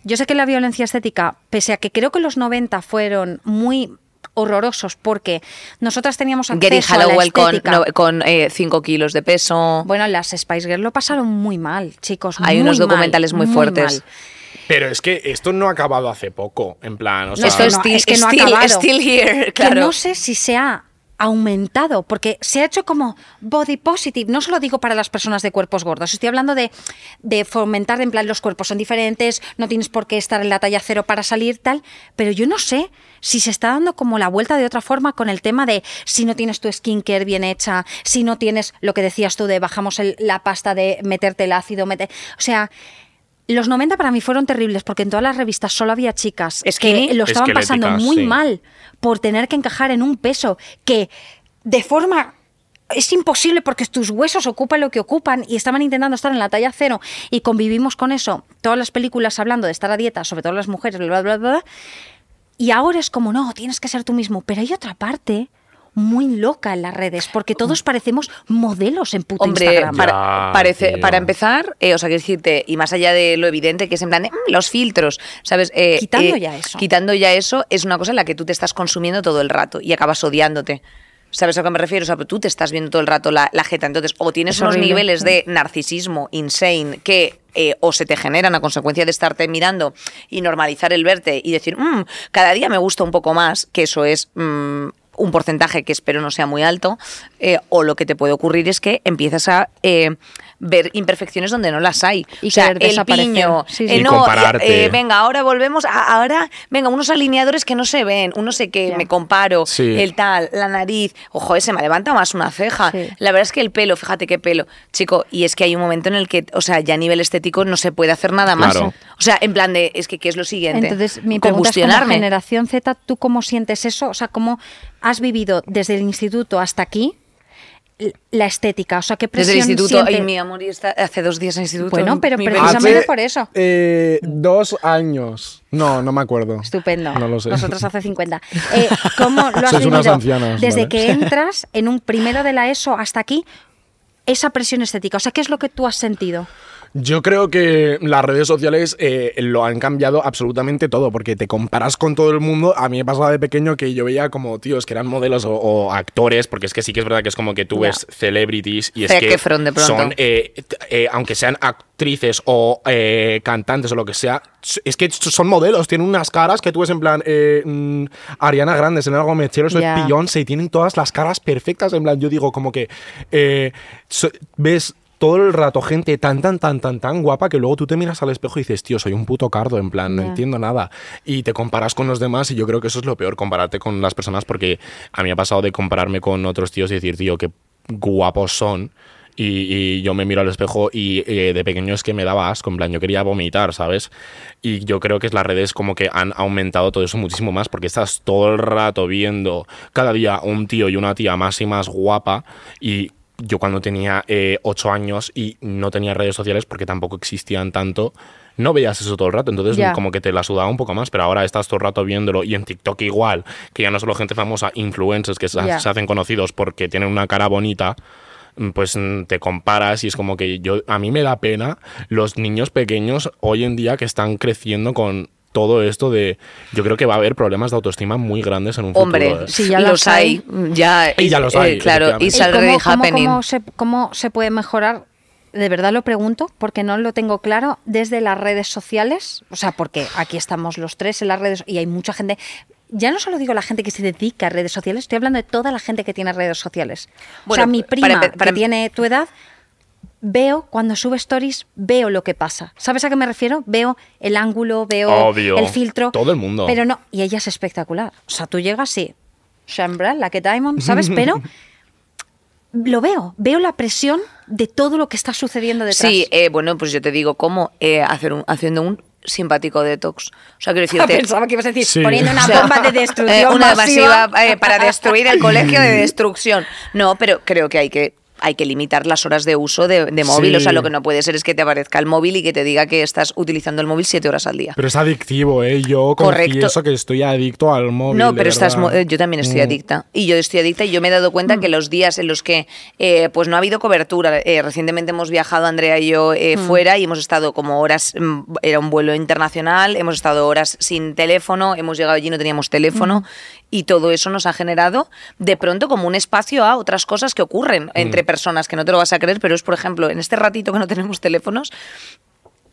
[0.05, 3.91] Yo sé que la violencia estética, pese a que creo que los 90 fueron muy
[4.35, 5.43] horrorosos porque
[5.81, 8.51] nosotras teníamos acceso Gary a la Hallowell con, estética.
[8.55, 9.83] 5 kilos de peso.
[9.87, 12.37] Bueno, las Spice Girls lo pasaron muy mal, chicos.
[12.43, 14.05] Hay muy unos mal, documentales muy fuertes.
[14.05, 14.11] mal.
[14.69, 17.75] Pero es que esto no ha acabado hace poco, en plan, o sea, Esto es
[17.75, 18.69] no, still, es que no ha still- acabado.
[18.81, 20.85] still here, Que no sé si se ha
[21.19, 24.31] aumentado, porque se ha hecho como body positive.
[24.31, 26.71] No solo digo para las personas de cuerpos gordos, estoy hablando de,
[27.21, 30.59] de fomentar, en plan, los cuerpos son diferentes, no tienes por qué estar en la
[30.59, 31.83] talla cero para salir, tal.
[32.17, 35.31] Pero yo no sé si se está dando como la vuelta de otra forma con
[35.31, 39.01] el tema de si no tienes tu skincare bien hecha, si no tienes lo que
[39.01, 42.11] decías tú de bajamos el- la pasta de meterte el ácido, meter.
[42.37, 42.71] O sea.
[43.49, 47.09] Los 90 para mí fueron terribles porque en todas las revistas solo había chicas Skinny.
[47.09, 48.23] que lo estaban pasando muy sí.
[48.25, 48.61] mal
[48.99, 51.09] por tener que encajar en un peso que
[51.63, 52.35] de forma
[52.89, 56.49] es imposible porque tus huesos ocupan lo que ocupan y estaban intentando estar en la
[56.49, 58.45] talla cero y convivimos con eso.
[58.61, 61.37] Todas las películas hablando de estar a dieta, sobre todo las mujeres, bla, bla, bla,
[61.37, 61.65] bla.
[62.59, 64.43] Y ahora es como, no, tienes que ser tú mismo.
[64.43, 65.49] Pero hay otra parte
[65.97, 69.97] muy loca en las redes porque todos parecemos modelos en puto Hombre, Instagram.
[69.97, 73.95] para, parece, empezar, eh, o sea, quiero decirte, y más allá de lo evidente que
[73.95, 75.73] es en plan de "Mm, los filtros, ¿sabes?
[75.75, 76.79] Eh, Quitando eh, ya eso.
[76.79, 79.49] Quitando ya eso, es una cosa en la que tú te estás consumiendo todo el
[79.49, 80.83] rato y acabas odiándote.
[81.31, 82.05] ¿Sabes a qué me refiero?
[82.05, 83.87] O sea, tú te estás viendo todo el rato la, la jeta.
[83.87, 84.89] Entonces, o tienes Es unos horrible.
[84.89, 89.93] niveles de narcisismo insane que eh, o se te generan a consecuencia de estarte mirando
[90.29, 93.83] y normalizar el verte y decir, "Mm, cada día me gusta un poco más, que
[93.85, 96.99] eso es mm, un porcentaje que espero no sea muy alto,
[97.39, 100.17] eh, o lo que te puede ocurrir es que empiezas a eh,
[100.59, 102.27] ver imperfecciones donde no las hay.
[102.43, 103.95] Y o sea, querer el piño, Sí, sí.
[103.95, 104.85] eh, Y no, compararte.
[104.85, 108.71] eh, venga, ahora volvemos, a- ahora, venga, unos alineadores que no se ven, uno sé
[108.71, 109.97] que me comparo, Sí.
[110.01, 112.91] el tal, la nariz, ojo, se me levanta más una ceja.
[112.91, 113.09] Sí.
[113.19, 115.83] La verdad es que el pelo, fíjate qué pelo, chico, y es que hay un
[115.83, 118.57] momento en el que, o sea, ya a nivel estético no se puede hacer nada
[118.57, 118.73] más.
[118.73, 118.95] Claro.
[119.19, 120.87] O sea, en plan de, es que, ¿qué es lo siguiente?
[120.89, 124.09] Entonces, mi pregunta es como generación Z, ¿tú cómo sientes eso?
[124.09, 124.59] O sea, ¿cómo
[125.01, 127.15] has vivido desde el instituto hasta aquí
[128.31, 128.99] la estética?
[128.99, 130.17] O sea, ¿qué Desde presión el instituto, siente?
[130.17, 131.91] ay, mi amor, y está hace dos días en el instituto.
[131.91, 133.49] Bueno, pero precisamente Hace, por eso.
[133.55, 135.63] eh, dos años.
[135.71, 136.61] No, no me acuerdo.
[136.61, 137.13] Estupendo.
[137.19, 137.49] No lo sé.
[137.51, 138.41] Nosotros hace 50.
[138.75, 140.89] Eh, ¿Cómo lo has Sois unas ancianas, Desde ¿vale?
[140.91, 143.45] que entras en un primero de la ESO hasta aquí,
[144.27, 145.17] esa presión estética.
[145.17, 146.47] O sea, ¿qué es lo que tú has sentido?
[146.99, 151.99] Yo creo que las redes sociales eh, lo han cambiado absolutamente todo, porque te comparas
[151.99, 152.73] con todo el mundo.
[152.75, 155.53] A mí me pasaba de pequeño que yo veía como tíos que eran modelos o,
[155.53, 158.07] o actores, porque es que sí que es verdad que es como que tú ves
[158.09, 160.55] celebrities y es Zac que son, eh,
[160.89, 162.81] eh, aunque sean actrices o
[163.43, 164.43] cantantes o lo que sea,
[164.85, 168.07] es que son modelos, tienen unas caras que tú ves en plan mm,
[168.39, 170.03] Ariana Grande, Selena Gomez, Taylor Swift, Ya.
[170.03, 171.93] Beyoncé, y tienen todas las caras perfectas.
[171.93, 172.89] En plan, yo digo como que
[174.57, 177.97] ves todo el rato gente tan, tan, tan, tan, tan guapa que luego tú te
[177.97, 180.91] miras al espejo y dices, tío, soy un puto cardo, en plan, no entiendo nada.
[181.25, 183.79] Y te comparas con los demás y yo creo que eso es lo peor, compararte
[183.79, 184.79] con las personas porque
[185.13, 187.51] a mí me ha pasado de compararme con otros tíos y decir, tío, qué
[187.89, 188.91] guapos son.
[189.39, 189.45] Y,
[189.99, 192.71] y yo me miro al espejo y eh, de pequeño es que me daba asco,
[192.71, 194.11] en plan, yo quería vomitar, ¿sabes?
[194.63, 197.87] Y yo creo que las redes como que han aumentado todo eso muchísimo más porque
[197.87, 201.87] estás todo el rato viendo cada día un tío y una tía más y más
[201.91, 202.47] guapa
[202.81, 207.73] y yo cuando tenía eh, ocho años y no tenía redes sociales porque tampoco existían
[207.73, 208.13] tanto,
[208.57, 211.11] no veías eso todo el rato, entonces como que te la sudaba un poco más,
[211.11, 214.15] pero ahora estás todo el rato viéndolo y en TikTok igual, que ya no solo
[214.15, 217.97] gente famosa, influencers que se hacen conocidos porque tienen una cara bonita,
[218.57, 221.79] mm, pues mm, te comparas y es como que yo a mí me da pena
[222.09, 226.37] los niños pequeños hoy en día que están creciendo con todo esto de
[226.73, 229.45] yo creo que va a haber problemas de autoestima muy grandes en un Hombre, futuro.
[229.47, 229.49] ¿eh?
[229.49, 230.43] Sí, ya los los hay.
[230.75, 232.25] Ya, Y ya los eh, hay, claro, efectivamente.
[232.27, 233.25] it's ¿Y already cómo, happening.
[233.25, 235.07] cómo se, cómo se puede mejorar?
[235.55, 239.73] De verdad lo pregunto, porque no lo tengo claro, desde las redes sociales, o sea,
[239.73, 242.37] porque aquí estamos los tres en las redes y hay mucha gente,
[242.91, 245.45] ya no solo digo la gente que se dedica a redes sociales, estoy hablando de
[245.45, 247.09] toda la gente que tiene redes sociales.
[247.47, 249.29] o sea, mi prima para que em- tiene tu edad,
[250.29, 252.73] veo cuando sube stories, veo lo que pasa.
[252.77, 253.63] ¿Sabes a qué me refiero?
[253.67, 255.57] Veo el ángulo, veo Obvio.
[255.57, 256.11] el filtro.
[256.11, 256.67] Todo el mundo.
[256.67, 258.13] Pero no, y ella es espectacular.
[258.27, 259.15] O sea, tú llegas y
[259.69, 261.11] Shambra, la que Diamond, ¿sabes?
[261.15, 261.41] Pero
[262.73, 266.11] lo veo, veo la presión de todo lo que está sucediendo detrás.
[266.11, 270.29] Sí, eh, bueno, pues yo te digo cómo eh, hacer un, haciendo un simpático detox.
[270.31, 271.17] O sea, quiero decirte...
[271.19, 272.03] Pensaba que ibas a decir Sí.
[272.03, 274.27] poniendo una O sea, bomba de destrucción eh, una masiva.
[274.29, 276.65] masiva, eh, para destruir el colegio de destrucción.
[276.95, 280.25] No, pero creo que hay que hay que limitar las horas de uso de, de
[280.25, 280.51] móvil.
[280.51, 280.57] Sí.
[280.57, 282.53] O sea, lo que no puede ser es que te aparezca el móvil y que
[282.53, 284.73] te diga que estás utilizando el móvil siete horas al día.
[284.77, 285.83] Pero es adictivo, ¿eh?
[285.83, 286.53] Yo Correcto.
[286.53, 288.19] confieso que estoy adicto al móvil.
[288.19, 289.65] No, pero estás, eh, yo también estoy Mm.
[289.65, 290.07] adicta.
[290.13, 292.43] Y yo estoy adicta y yo me he dado cuenta que los días en los
[292.43, 292.67] que
[292.99, 296.99] eh, pues no ha habido cobertura, eh, recientemente hemos viajado Andrea y yo eh, fuera
[296.99, 301.75] y hemos estado como horas, mm, era un vuelo internacional, hemos estado horas sin teléfono,
[301.77, 303.23] hemos llegado allí y no teníamos teléfono
[303.71, 307.43] y todo eso nos ha generado de pronto como un espacio a otras cosas que
[307.43, 310.19] ocurren entre personas que no te lo vas a creer, pero es por ejemplo, en
[310.19, 311.73] este ratito que no tenemos teléfonos,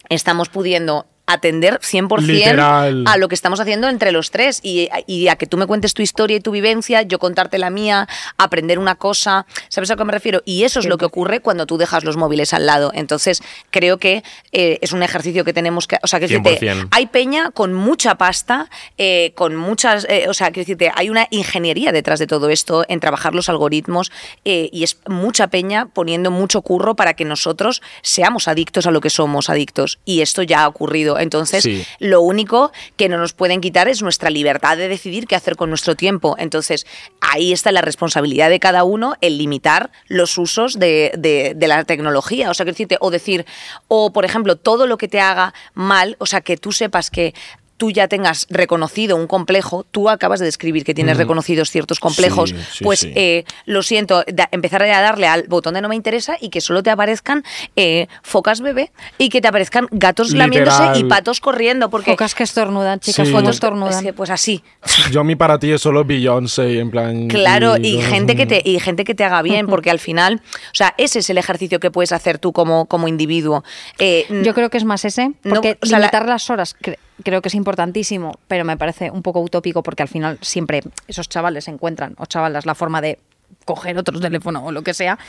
[0.10, 3.03] estamos pudiendo atender 100% Literal.
[3.07, 5.93] a lo que estamos haciendo entre los tres y, y a que tú me cuentes
[5.93, 8.07] tu historia y tu vivencia, yo contarte la mía,
[8.38, 10.41] aprender una cosa, ¿sabes a qué me refiero?
[10.45, 12.91] Y eso es lo que ocurre cuando tú dejas los móviles al lado.
[12.93, 15.97] Entonces, creo que eh, es un ejercicio que tenemos que...
[16.03, 16.89] O sea, que decirte, 100%.
[16.91, 20.05] hay peña con mucha pasta, eh, con muchas...
[20.09, 23.49] eh, o sea, que decirte, hay una ingeniería detrás de todo esto en trabajar los
[23.49, 24.11] algoritmos
[24.45, 29.01] eh, y es mucha peña poniendo mucho curro para que nosotros seamos adictos a lo
[29.01, 29.99] que somos adictos.
[30.05, 31.12] Y esto ya ha ocurrido.
[31.20, 31.86] Entonces, Sí.
[31.99, 35.70] lo único que no nos pueden quitar es nuestra libertad de decidir qué hacer con
[35.70, 36.36] nuestro tiempo.
[36.39, 36.86] Entonces,
[37.22, 41.84] ahí está la responsabilidad de cada uno el limitar los usos de, de- de la
[41.84, 42.49] tecnología.
[42.49, 43.45] O sea, que decirte, o decir,
[43.88, 47.34] o por ejemplo, todo lo que te haga mal, o sea, que tú sepas que
[47.78, 52.51] tú ya tengas reconocido un complejo, tú acabas de describir que tienes reconocidos ciertos complejos,
[52.51, 53.11] Sí, sí, pues sí.
[53.15, 56.61] eh, lo siento, da- empezar a darle al botón de no me interesa y que
[56.61, 57.43] solo te aparezcan
[57.76, 62.43] eh, focas bebé y que te aparezcan gatos lamiéndose y patos corriendo, porque Focas que
[62.43, 63.34] estornudan, chicas, Sí.
[63.34, 64.03] fotos es estornudan.
[64.03, 64.63] que, pues así.
[65.11, 67.28] Yo mi para ti es solo Beyoncé, en plan.
[67.28, 70.41] Claro, y no- gente que te y gente que te haga bien, porque al final,
[70.45, 73.63] o sea, ese es el ejercicio que puedes hacer tú como, como individuo.
[73.99, 76.76] Eh, Yo creo que es más ese, No, porque o sea, la- limitar las horas
[76.80, 80.82] cre- creo que es importantísimo, pero me parece un poco utópico porque al final siempre
[81.07, 83.20] esos chavales encuentran, o chavalas, la forma de
[83.66, 85.20] coger otro teléfono o lo que sea.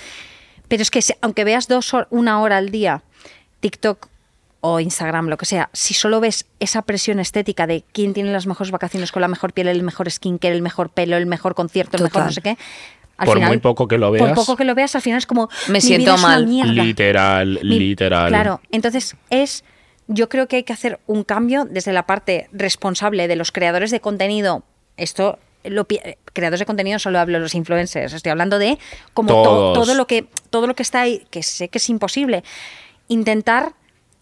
[0.69, 3.03] Pero es que aunque veas dos hor- una hora al día,
[3.61, 4.09] TikTok
[4.61, 8.47] o Instagram, lo que sea, si solo ves esa presión estética de quién tiene las
[8.47, 11.99] mejores vacaciones con la mejor piel, el mejor skincare, el mejor pelo, el mejor concierto,
[11.99, 12.57] el mejor no sé qué.
[13.19, 14.33] Al Por final, muy poco que lo Por veas.
[14.35, 15.49] poco que lo veas, al final es como.
[15.69, 16.47] Me "Mi siento mal".
[16.47, 16.73] mierda".
[16.73, 18.29] Literal, Mi- literal.
[18.29, 19.63] Claro, entonces es,
[20.07, 23.91] yo creo que hay que hacer un cambio desde la parte responsable de los creadores
[23.91, 24.63] de contenido.
[24.97, 25.87] Esto, lo,
[26.33, 28.13] creadores de contenido solo hablo de los influencers.
[28.13, 28.79] Estoy hablando de
[29.15, 32.45] como to- todo lo que todo lo que está ahí, que sé que es imposible.
[33.09, 33.73] Intentar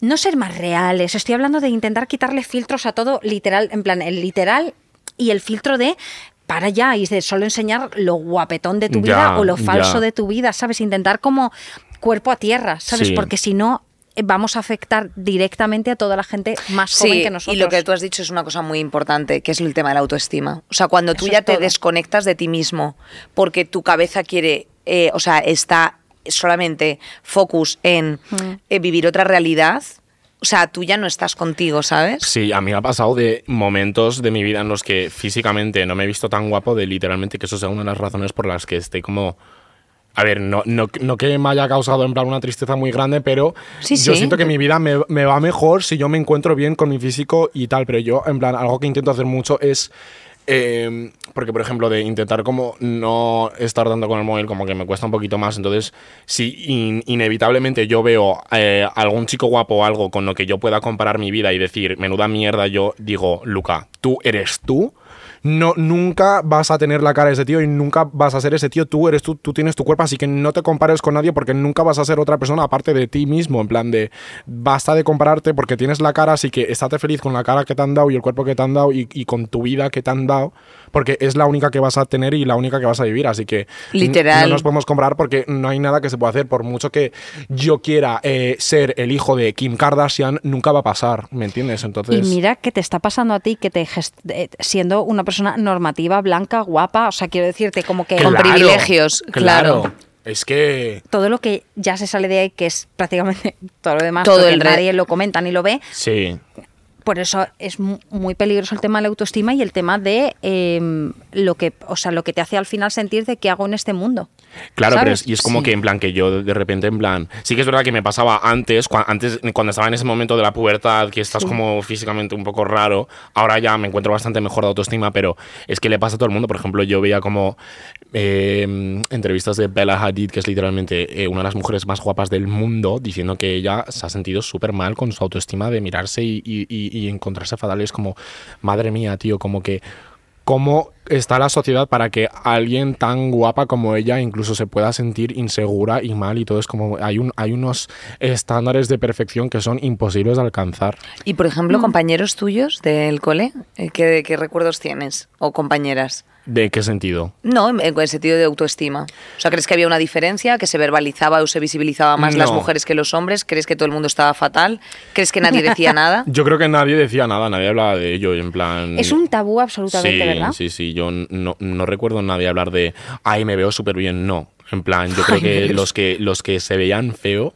[0.01, 1.15] no ser más reales.
[1.15, 4.75] Estoy hablando de intentar quitarle filtros a todo literal, en plan el literal
[5.17, 5.97] y el filtro de
[6.47, 9.95] para ya y de solo enseñar lo guapetón de tu Ya, vida o lo falso
[9.95, 10.01] ya.
[10.01, 10.81] de tu vida, ¿sabes?
[10.81, 11.53] Intentar como
[12.01, 13.09] cuerpo a tierra, ¿sabes?
[13.09, 13.15] Sí.
[13.15, 13.83] Porque si no
[14.23, 17.57] vamos a afectar directamente a toda la gente más joven Sí, que nosotros.
[17.57, 19.91] y lo que tú has dicho es una cosa muy importante, que es el tema
[19.91, 20.63] de la autoestima.
[20.71, 22.97] O sea, cuando tú Eso ya te desconectas de ti mismo
[23.35, 28.37] porque tu cabeza quiere, eh, o sea, está solamente focus en Mm.
[28.71, 29.83] eh, vivir otra realidad,
[30.41, 32.23] o sea, tú ya no estás contigo, ¿sabes?
[32.25, 35.87] Sí, a mí me ha pasado de momentos de mi vida en los que físicamente
[35.87, 38.33] no me he visto tan guapo, de literalmente que eso sea una de las razones
[38.33, 39.37] por las que estoy como.
[40.15, 43.21] A ver, no, no, no que me haya causado en plan una tristeza muy grande,
[43.23, 44.19] pero Sí, yo sí.
[44.19, 46.99] siento que mi vida me, me va mejor si yo me encuentro bien con mi
[46.99, 47.87] físico y tal.
[47.87, 49.91] Pero yo, en plan, algo que intento hacer mucho es
[50.47, 54.75] eh, porque, por ejemplo, de intentar como no estar tanto con el móvil, como que
[54.75, 55.57] me cuesta un poquito más.
[55.57, 55.95] Entonces,
[56.27, 60.59] si in- inevitablemente yo veo eh, algún chico guapo o algo con lo que yo
[60.59, 64.93] pueda comparar mi vida y decir, menuda mierda, yo digo, Luca, tú eres tú.
[65.43, 68.55] No, nunca vas a tener la cara de ese tío y nunca vas a ser
[68.55, 68.87] ese tío.
[68.87, 71.53] Tú eres tú, tú tienes tu cuerpo, así que no te compares con nadie porque
[71.53, 73.61] nunca vas a ser otra persona aparte de ti mismo.
[73.61, 74.11] En plan de,
[74.47, 77.75] basta de compararte porque tienes la cara, así que estate feliz con la cara que
[77.75, 79.91] te han dado y el cuerpo que te han dado y, y con tu vida
[79.91, 80.53] que te han dado,
[80.93, 83.27] porque es la única que vas a tener y la única que vas a vivir.
[83.27, 84.45] Así que Literal.
[84.49, 86.47] no nos podemos comparar porque no hay nada que se pueda hacer.
[86.47, 87.13] Por mucho que
[87.49, 91.83] yo quiera eh, ser el hijo de Kim Kardashian, nunca va a pasar, ¿me entiendes?
[91.83, 92.25] Entonces...
[92.25, 95.32] Y mira que te está pasando a ti que te gest- eh, siendo una persona
[95.41, 99.93] normativa, blanca, guapa, o sea, quiero decirte como que Con privilegios, claro.
[100.25, 101.03] Es que...
[101.11, 104.39] todo lo que ya se sale de ahí, que es prácticamente todo lo demás, Todo
[104.39, 106.39] porque el nadie lo comenta ni lo ve, Sí.
[107.03, 110.37] por eso es mu- muy peligroso el tema de la autoestima y el tema de
[110.43, 113.67] eh, lo que, o sea, lo que te hace al final sentir de qué hago
[113.67, 114.29] en este mundo.
[114.75, 115.65] Claro, pero es, y es como Sí.
[115.65, 118.03] que en plan que yo de repente en plan, sí que es verdad que me
[118.03, 121.81] pasaba antes, cua- antes cuando estaba en ese momento de la pubertad, que estás como
[121.83, 125.89] físicamente un poco raro, ahora ya me encuentro bastante mejor de autoestima, pero es que
[125.89, 126.47] le pasa a todo el mundo.
[126.49, 127.57] Por ejemplo, yo veía como
[128.13, 132.29] eh, entrevistas de Bella Hadid, que es literalmente eh, una de las mujeres más guapas
[132.31, 136.23] del mundo, diciendo que ella se ha sentido súper mal con su autoestima de mirarse
[136.23, 137.81] y, y- y- y encontrarse fatal.
[137.81, 138.15] Y es como,
[138.61, 139.81] madre mía, tío, como que
[140.45, 145.37] cómo está la sociedad para que alguien tan guapa como ella incluso se pueda sentir
[145.37, 147.89] insegura y mal y todo es como hay un hay unos
[148.21, 150.97] estándares de perfección que son imposibles de alcanzar.
[151.25, 155.29] Y por ejemplo, compañeros tuyos del cole, eh, ¿qué, qué recuerdos tienes?
[155.39, 156.25] ¿O compañeras?
[156.45, 157.33] ¿De qué sentido?
[157.45, 159.03] No, en, en el sentido de autoestima.
[159.37, 160.59] O sea, ¿crees que había una diferencia?
[160.59, 163.45] ¿Que se verbalizaba o se visibilizaba más las mujeres que los hombres?
[163.45, 164.81] ¿Crees que todo el mundo estaba fatal?
[165.13, 166.25] ¿Crees que nadie decía nada?
[166.27, 169.61] Yo creo que nadie decía nada, nadie hablaba de ello en plan Es un tabú
[169.61, 170.53] absolutamente, sí, ¿verdad?
[170.53, 174.27] Sí, sí, yo no, no recuerdo a nadie hablar de, ay, me veo súper bien,
[174.27, 174.51] no.
[174.73, 177.53] En plan, yo creo que los que los que se veían feo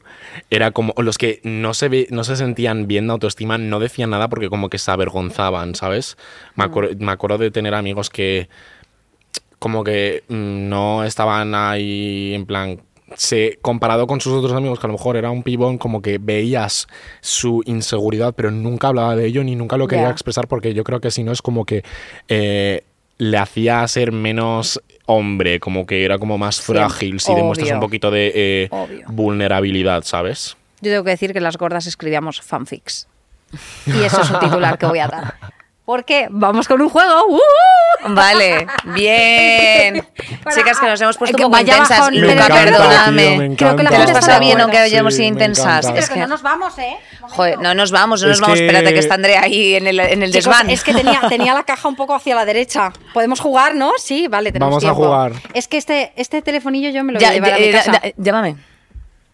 [0.50, 3.80] era como o los que no se ve, no se sentían bien de autoestima no
[3.80, 6.18] decían nada porque como que se avergonzaban, ¿sabes?
[6.56, 8.50] Me, acuer- me acuerdo de tener amigos que
[9.66, 12.80] como que mm, no estaban ahí en plan
[13.16, 16.18] se comparado con sus otros amigos que a lo mejor era un pibón como que
[16.18, 16.86] veías
[17.20, 21.00] su inseguridad pero nunca hablaba de ello ni nunca lo quería expresar porque yo creo
[21.00, 21.82] que si no es como que
[22.28, 22.84] eh,
[23.18, 27.74] le hacía ser menos hombre como que era como más frágil si demuestras obvio.
[27.74, 28.70] un poquito de eh,
[29.08, 33.08] vulnerabilidad sabes Yo tengo que decir que las gordas escribíamos fanfics.
[33.86, 35.34] Y eso es un titular que voy a dar.
[35.86, 37.26] Porque vamos con un juego.
[37.28, 37.38] ¡Uh!
[38.08, 40.04] Vale, bien.
[40.54, 41.98] Chicas, que nos hemos puesto un poco intensas.
[42.00, 43.48] bajón, Luca, encanta, perdóname.
[43.50, 45.86] tío, Creo que la ¿Te lo has pasado bien aunque hayamos Sí, sido intensas?
[45.94, 46.96] Es que no nos vamos, ¿eh?
[47.20, 48.58] joder, no nos vamos, no nos vamos.
[48.58, 50.70] que- Espérate que está Andrea ahí en el, en el Chicos, desván.
[50.70, 52.92] es que tenía, tenía la caja un poco hacia la derecha.
[53.14, 53.92] ¿Podemos jugar, no?
[53.96, 55.32] Sí, vale, tenemos Vamos a jugar.
[55.54, 57.92] Es que este, este telefonillo yo me lo voy Ya, a llevar a mi casa.
[57.92, 58.56] da- llámame.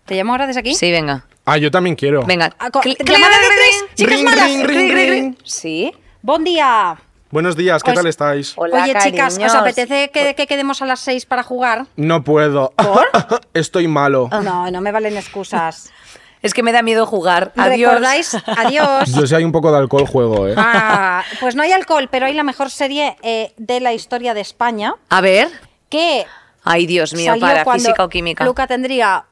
[0.05, 0.75] ¿Te llamo ahora desde aquí?
[0.75, 1.25] Sí, venga.
[1.47, 2.51] ah yo también quiero Venga.
[2.71, 5.37] Co- Cl- llamada de tres, cling, chicas malas.
[5.45, 5.93] Sí.
[6.23, 6.97] Buen día.
[7.31, 11.01] buenos días qué tal estáis Hola, Oye, chicas, ¿os apetece que, que quedemos a las
[11.01, 11.87] seis para jugar?
[11.97, 12.73] no puedo
[13.55, 14.29] estoy malo.
[14.43, 15.91] No, no me valen excusas.
[16.43, 17.53] Es que me da miedo jugar.
[17.57, 17.93] Adiós.
[17.93, 18.37] ¿Recordáis?
[18.49, 19.15] Adiós.
[19.15, 22.27] yo si hay un poco de alcohol juego eh Ah, pues no hay alcohol, pero
[22.27, 25.49] hay la mejor serie eh, de la historia de España A ver.
[25.89, 26.27] que
[26.65, 28.45] Ay, Dios mío, para física o química.
[28.45, 29.25] Luca tendría